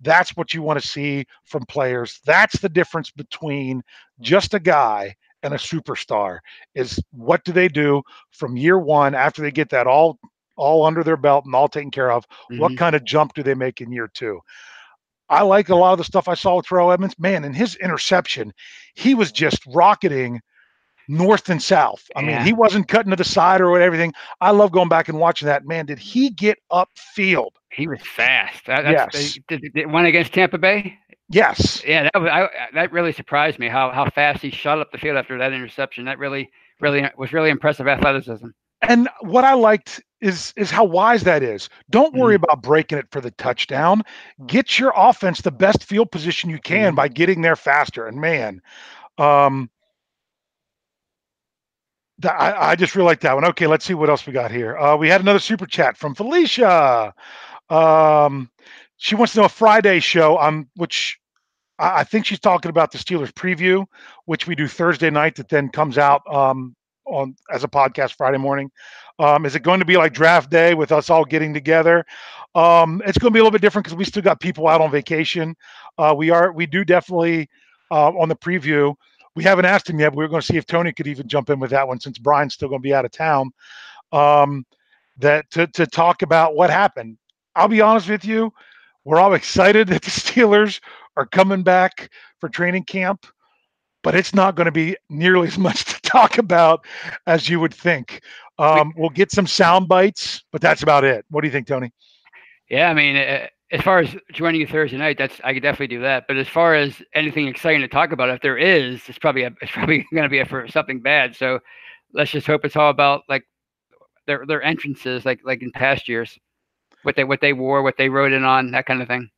[0.00, 2.18] That's what you want to see from players.
[2.24, 3.82] That's the difference between
[4.20, 6.38] just a guy and a superstar
[6.74, 10.18] is what do they do from year one after they get that all
[10.56, 12.26] all under their belt and all taken care of.
[12.28, 12.58] Mm-hmm.
[12.58, 14.40] What kind of jump do they make in year two?
[15.28, 17.18] I like a lot of the stuff I saw with Terrell Edmunds.
[17.18, 18.52] Man, in his interception,
[18.94, 20.40] he was just rocketing
[21.08, 22.08] north and south.
[22.14, 22.38] I yeah.
[22.38, 24.12] mean, he wasn't cutting to the side or everything.
[24.40, 25.66] I love going back and watching that.
[25.66, 27.50] Man, did he get upfield?
[27.72, 28.66] He was fast.
[28.66, 29.38] That, yes.
[29.48, 30.98] Did, did one against Tampa Bay?
[31.30, 31.82] Yes.
[31.86, 34.98] Yeah, that was I, that really surprised me how how fast he shot up the
[34.98, 36.04] field after that interception.
[36.04, 36.50] That really
[36.80, 38.48] really was really impressive athleticism.
[38.82, 41.68] And what I liked is is how wise that is.
[41.90, 42.44] Don't worry mm-hmm.
[42.44, 44.02] about breaking it for the touchdown.
[44.46, 46.96] Get your offense the best field position you can mm-hmm.
[46.96, 48.06] by getting there faster.
[48.06, 48.62] And man,
[49.18, 49.70] um,
[52.18, 53.44] that, I, I just really like that one.
[53.44, 54.76] Okay, let's see what else we got here.
[54.78, 57.14] Uh, we had another super chat from Felicia.
[57.68, 58.50] Um,
[58.96, 61.18] she wants to know a Friday show, um, which
[61.78, 63.84] I, I think she's talking about the Steelers preview,
[64.24, 66.74] which we do Thursday night, that then comes out um,
[67.06, 68.70] on as a podcast Friday morning.
[69.18, 72.04] Um, is it going to be like draft day with us all getting together?
[72.54, 74.80] Um, it's going to be a little bit different because we still got people out
[74.80, 75.56] on vacation.
[75.98, 77.48] Uh, we are we do definitely
[77.90, 78.94] uh, on the preview.
[79.36, 80.10] We haven't asked him yet.
[80.10, 82.00] But we are going to see if Tony could even jump in with that one
[82.00, 83.50] since Brian's still going to be out of town.
[84.12, 84.64] Um,
[85.18, 87.18] that to to talk about what happened.
[87.56, 88.52] I'll be honest with you,
[89.04, 90.80] we're all excited that the Steelers
[91.16, 93.26] are coming back for training camp
[94.04, 96.86] but it's not going to be nearly as much to talk about
[97.26, 98.20] as you would think.
[98.60, 101.24] Um, we'll get some sound bites, but that's about it.
[101.30, 101.90] What do you think, Tony?
[102.70, 105.88] Yeah, I mean, uh, as far as joining you Thursday night, that's I could definitely
[105.88, 106.26] do that.
[106.28, 109.50] But as far as anything exciting to talk about, if there is, it's probably a,
[109.60, 111.34] it's probably going to be a, for something bad.
[111.34, 111.58] So
[112.12, 113.44] let's just hope it's all about like
[114.28, 116.38] their their entrances, like like in past years,
[117.02, 119.28] what they what they wore, what they rode in on, that kind of thing.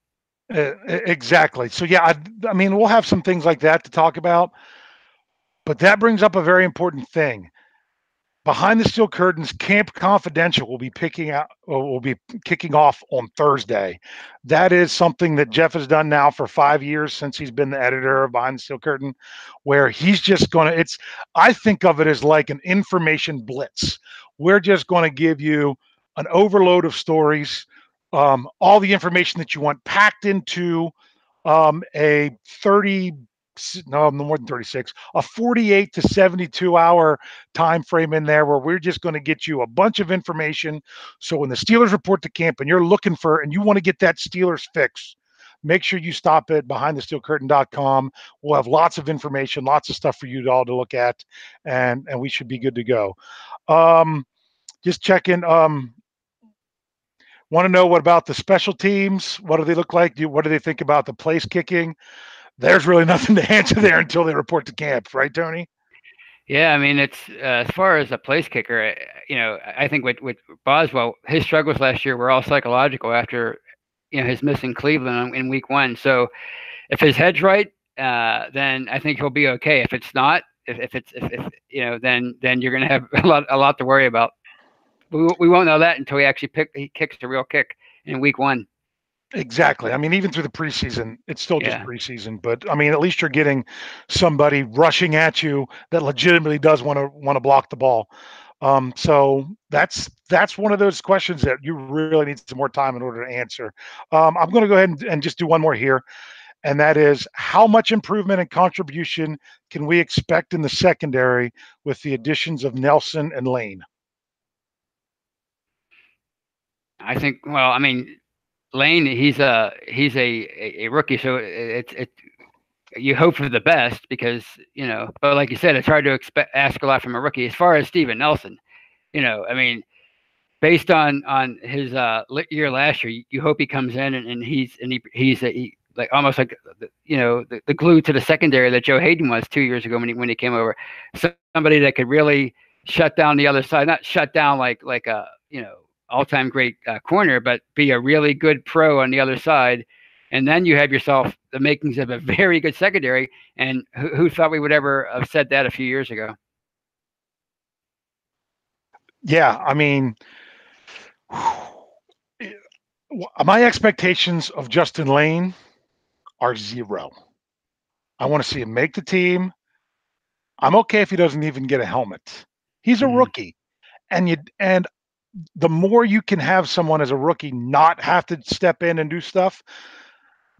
[0.53, 1.68] Uh, exactly.
[1.68, 2.14] So yeah, I,
[2.49, 4.53] I mean, we'll have some things like that to talk about,
[5.64, 7.51] but that brings up a very important thing.
[8.44, 13.26] Behind the Steel Curtains, Camp Confidential will be picking out will be kicking off on
[13.36, 13.99] Thursday.
[14.44, 17.82] That is something that Jeff has done now for five years since he's been the
[17.82, 19.14] editor of Behind the Steel Curtain,
[19.64, 20.97] where he's just gonna it's
[21.34, 23.99] I think of it as like an information blitz.
[24.38, 25.74] We're just gonna give you
[26.16, 27.66] an overload of stories,
[28.16, 30.90] um, all the information that you want packed into
[31.44, 32.30] um, a
[32.62, 33.12] 30
[33.86, 37.18] no more than 36 a 48 to 72 hour
[37.54, 40.82] time frame in there where we're just going to get you a bunch of information.
[41.20, 43.82] So when the steelers report to camp and you're looking for and you want to
[43.82, 45.16] get that steelers fix
[45.62, 48.10] make sure you stop at behindthesteelcurtain.com
[48.42, 51.24] we'll have lots of information lots of stuff for you all to look at
[51.64, 53.14] and and we should be good to go.
[53.68, 54.26] Um
[54.84, 55.94] just checking um
[57.51, 60.44] want to know what about the special teams what do they look like do what
[60.44, 61.94] do they think about the place kicking
[62.59, 65.68] there's really nothing to answer there until they report to camp, right, Tony?
[66.49, 68.94] Yeah, I mean, it's uh, as far as a place kicker,
[69.28, 73.59] you know, I think with with Boswell, his struggles last year were all psychological after
[74.12, 75.97] you know his missing Cleveland in Week One.
[75.97, 76.28] So
[76.88, 77.66] if his head's right,
[77.99, 79.82] uh, then I think he'll be okay.
[79.82, 82.94] If it's not, if, if it's if, if you know, then then you're going to
[82.94, 84.30] have a lot a lot to worry about.
[85.11, 88.20] We, we won't know that until he actually pick he kicks the real kick in
[88.20, 88.66] Week One.
[89.34, 89.92] Exactly.
[89.92, 91.84] I mean, even through the preseason, it's still just yeah.
[91.84, 92.40] preseason.
[92.40, 93.64] But I mean, at least you're getting
[94.09, 98.09] somebody rushing at you that legitimately does want to want to block the ball.
[98.62, 102.96] Um, so that's that's one of those questions that you really need some more time
[102.96, 103.72] in order to answer.
[104.12, 106.02] Um, I'm going to go ahead and, and just do one more here,
[106.62, 109.38] and that is how much improvement and contribution
[109.70, 111.52] can we expect in the secondary
[111.84, 113.82] with the additions of Nelson and Layne?
[117.01, 117.38] I think.
[117.44, 118.18] Well, I mean,
[118.72, 122.11] Layne, he's a he's a, a rookie, so it's it, it.
[122.97, 124.44] You hope for the best because
[124.74, 127.20] you know, but like you said, it's hard to expect ask a lot from a
[127.20, 127.47] rookie.
[127.47, 128.59] As far as Steven Nelson,
[129.12, 129.82] you know, I mean,
[130.61, 134.42] based on on his uh, year last year, you, hope he comes in and, and
[134.42, 136.57] he's and he he's a, he, like almost like
[137.05, 139.99] you know the, the glue to the secondary that Joe Haden was two years ago
[139.99, 140.76] when he when he came over.
[141.55, 145.26] Somebody that could really shut down the other side, not shut down like like a
[145.51, 145.76] you know
[146.11, 149.84] all-time great uh, corner, but be a really good pro on the other side.
[150.32, 153.30] And then you have yourself the makings of a very good secondary.
[153.57, 156.34] And who, who thought we would ever have said that a few years ago?
[159.22, 160.14] Yeah, I mean,
[163.44, 165.54] my expectations of Justin Layne
[166.40, 167.11] are zero.
[168.18, 169.52] I want to see him make the team.
[170.61, 172.46] I'm okay if he doesn't even get a helmet.
[172.82, 173.16] He's a mm-hmm.
[173.16, 173.57] rookie.
[174.11, 174.86] And you and
[175.57, 179.11] the more you can have someone as a rookie not have to step in and
[179.11, 179.62] do stuff,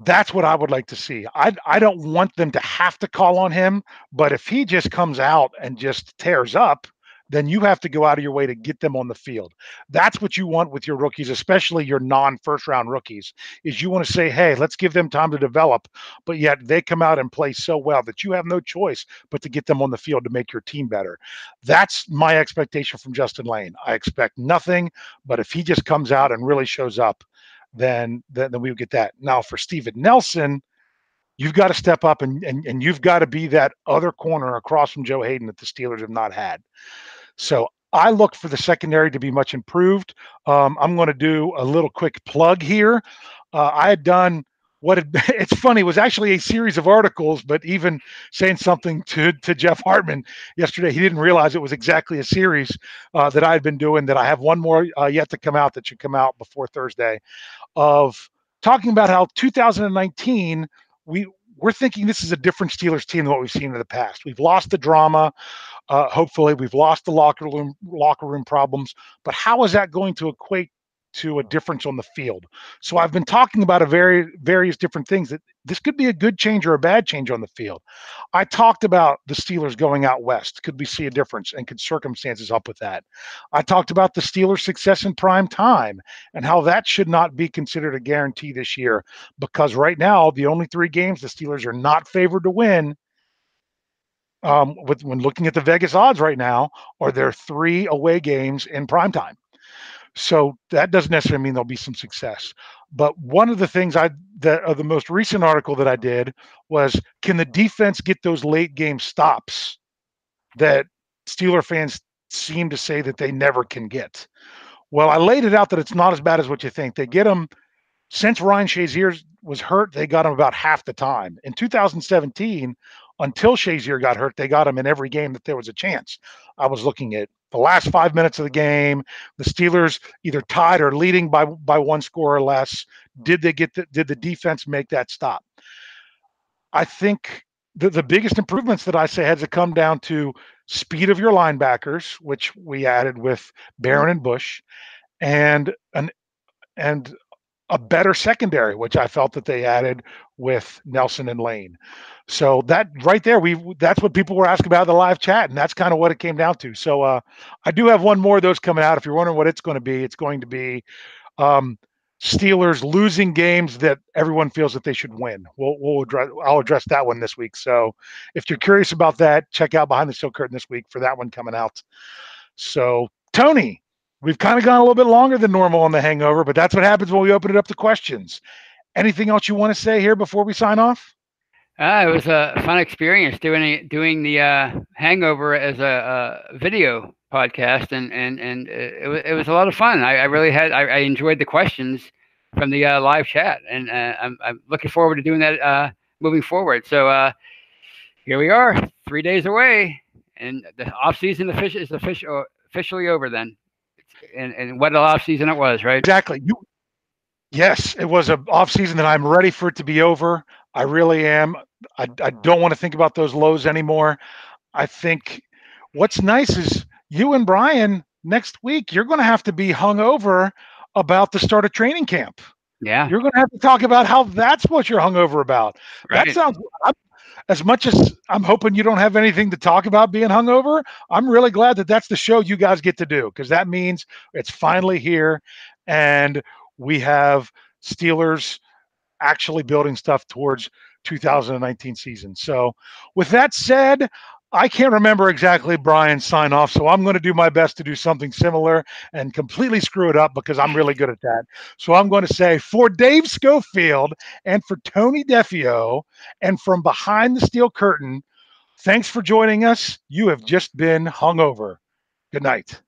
[0.01, 1.27] that's what I would like to see.
[1.35, 4.91] I I don't want them to have to call on him, but if he just
[4.91, 6.87] comes out and just tears up,
[7.29, 9.53] then you have to go out of your way to get them on the field.
[9.91, 14.07] That's what you want with your rookies, especially your non-first round rookies, is you want
[14.07, 15.89] to say, "Hey, let's give them time to develop,"
[16.24, 19.43] but yet they come out and play so well that you have no choice but
[19.43, 21.18] to get them on the field to make your team better.
[21.62, 23.74] That's my expectation from Justin Layne.
[23.85, 24.91] I expect nothing,
[25.24, 27.24] but if he just comes out and really shows up,
[27.74, 29.14] then then, then we get that.
[29.20, 30.62] Now for Steven Nelson,
[31.39, 34.57] you've got to step up and, and and you've got to be that other corner
[34.57, 36.62] across from Joe Haden that the Steelers have not had.
[37.37, 40.14] So I look for the secondary to be much improved.
[40.47, 43.03] Um, I'm going to do a little quick plug here.
[43.53, 44.45] Uh, I had done
[44.80, 48.01] what it, it's funny it was actually a series of articles, but even
[48.32, 50.24] saying something to to Jeff Hartman
[50.57, 52.76] yesterday, he didn't realize it was exactly a series
[53.14, 54.07] uh, that I had been doing.
[54.07, 56.66] That I have one more uh, yet to come out that should come out before
[56.66, 57.20] Thursday,
[57.76, 58.28] of
[58.62, 60.66] talking about how 2019
[61.07, 61.26] we
[61.57, 64.24] we're thinking this is a different Steelers team than what we've seen in the past.
[64.24, 65.32] We've lost the drama.
[65.88, 68.94] Uh, hopefully, we've lost the locker room locker room problems.
[69.24, 70.70] But how is that going to equate
[71.16, 72.46] to a difference on the field.
[72.80, 76.12] So I've been talking about a very various different things that this could be a
[76.12, 77.82] good change or a bad change on the field.
[78.32, 80.62] I talked about the Steelers going out west.
[80.62, 83.04] Could we see a difference and could circumstances help with that?
[83.52, 86.00] I talked about the Steelers' success in prime time
[86.34, 89.04] and how that should not be considered a guarantee this year
[89.38, 92.94] because right now the only three games the Steelers are not favored to win
[94.42, 98.66] um, with when looking at the Vegas odds right now, are there three away games
[98.66, 99.36] in prime time.
[100.16, 102.52] So that doesn't necessarily mean there'll be some success.
[102.90, 106.32] But one of the things I that uh, the most recent article that I did
[106.68, 109.78] was can the defense get those late game stops
[110.56, 110.86] that
[111.28, 112.00] Steeler fans
[112.30, 114.26] seem to say that they never can get?
[114.90, 116.94] Well, I laid it out that it's not as bad as what you think.
[116.94, 117.48] They get them
[118.10, 121.38] since Ryan Shazier was hurt, they got him about half the time.
[121.44, 122.74] In 2017,
[123.18, 126.18] until Shazier got hurt, they got him in every game that there was a chance.
[126.58, 129.02] I was looking at the last five minutes of the game,
[129.38, 132.84] the Steelers either tied or leading by by one score or less.
[133.22, 135.42] Did they get the, did the defense make that stop?
[136.74, 137.44] I think
[137.74, 140.34] the, the biggest improvements that I say had to come down to
[140.66, 144.61] speed of your linebackers, which we added with Barron and Bush,
[145.22, 146.11] and an
[146.76, 147.16] and
[147.70, 150.02] a better secondary, which I felt that they added
[150.36, 151.76] with Nelson and Layne.
[152.28, 155.48] So that right there, we that's what people were asking about in the live chat,
[155.48, 156.74] and that's kind of what it came down to.
[156.74, 157.20] So uh,
[157.64, 158.98] I do have one more of those coming out.
[158.98, 160.84] If you're wondering what it's going to be, it's going to be
[161.38, 161.78] um,
[162.22, 165.44] Steelers losing games that everyone feels that they should win.
[165.56, 167.56] We'll, we'll address, I'll address that one this week.
[167.56, 167.94] So
[168.34, 171.18] if you're curious about that, check out Behind the Steel Curtain this week for that
[171.18, 171.82] one coming out.
[172.56, 173.82] So Tony,
[174.22, 176.74] we've kind of gone a little bit longer than normal on the hangover, but that's
[176.74, 178.40] what happens when we open it up to questions.
[178.94, 181.14] Anything else you want to say here before we sign off?
[181.78, 187.14] Uh, it was a fun experience doing doing the uh, Hangover as a, a, video
[187.30, 190.02] podcast, and and and it, was, it was a lot of fun.
[190.02, 192.10] I, I really had I, I, enjoyed the questions
[192.56, 195.90] from the uh, live chat, and uh, I'm I'm looking forward to doing that uh,
[196.20, 196.86] moving forward.
[196.86, 197.32] So uh,
[198.24, 198.74] here we are,
[199.06, 200.00] three days away,
[200.38, 203.28] and the off season is official, officially over.
[203.28, 203.54] Then,
[204.36, 205.98] and and what an off season it was, right?
[205.98, 206.40] Exactly.
[206.44, 206.56] You
[207.52, 210.44] Yes, it was a off season that I'm ready for it to be over.
[210.74, 211.56] I really am.
[211.96, 214.18] I, I don't want to think about those lows anymore.
[214.74, 215.40] I think
[215.94, 220.00] what's nice is you and Brian next week, you're going to have to be hung
[220.00, 220.52] over
[220.96, 222.40] about the start of training camp.
[222.82, 223.08] Yeah.
[223.08, 225.78] You're going to have to talk about how that's what you're hungover about.
[226.10, 226.26] Right.
[226.26, 226.92] That sounds, I'm,
[227.49, 231.28] as much as I'm hoping you don't have anything to talk about being hungover, I'm
[231.28, 234.51] really glad that that's the show you guys get to do because that means it's
[234.51, 235.40] finally here.
[235.86, 236.42] And
[236.76, 237.51] we have
[237.82, 238.59] Steelers
[239.20, 240.70] actually building stuff towards
[241.05, 242.34] 2019 season.
[242.34, 242.72] So,
[243.14, 244.09] with that said,
[244.53, 247.84] I can't remember exactly Brian's sign off, so I'm going to do my best to
[247.84, 251.44] do something similar and completely screw it up because I'm really good at that.
[251.78, 256.03] So I'm going to say for Dave Schofield and for Tony Defeo
[256.40, 258.22] and from behind the steel curtain,
[258.80, 259.99] thanks for joining us.
[260.09, 261.80] You have just been hung over.
[262.32, 262.80] Good night.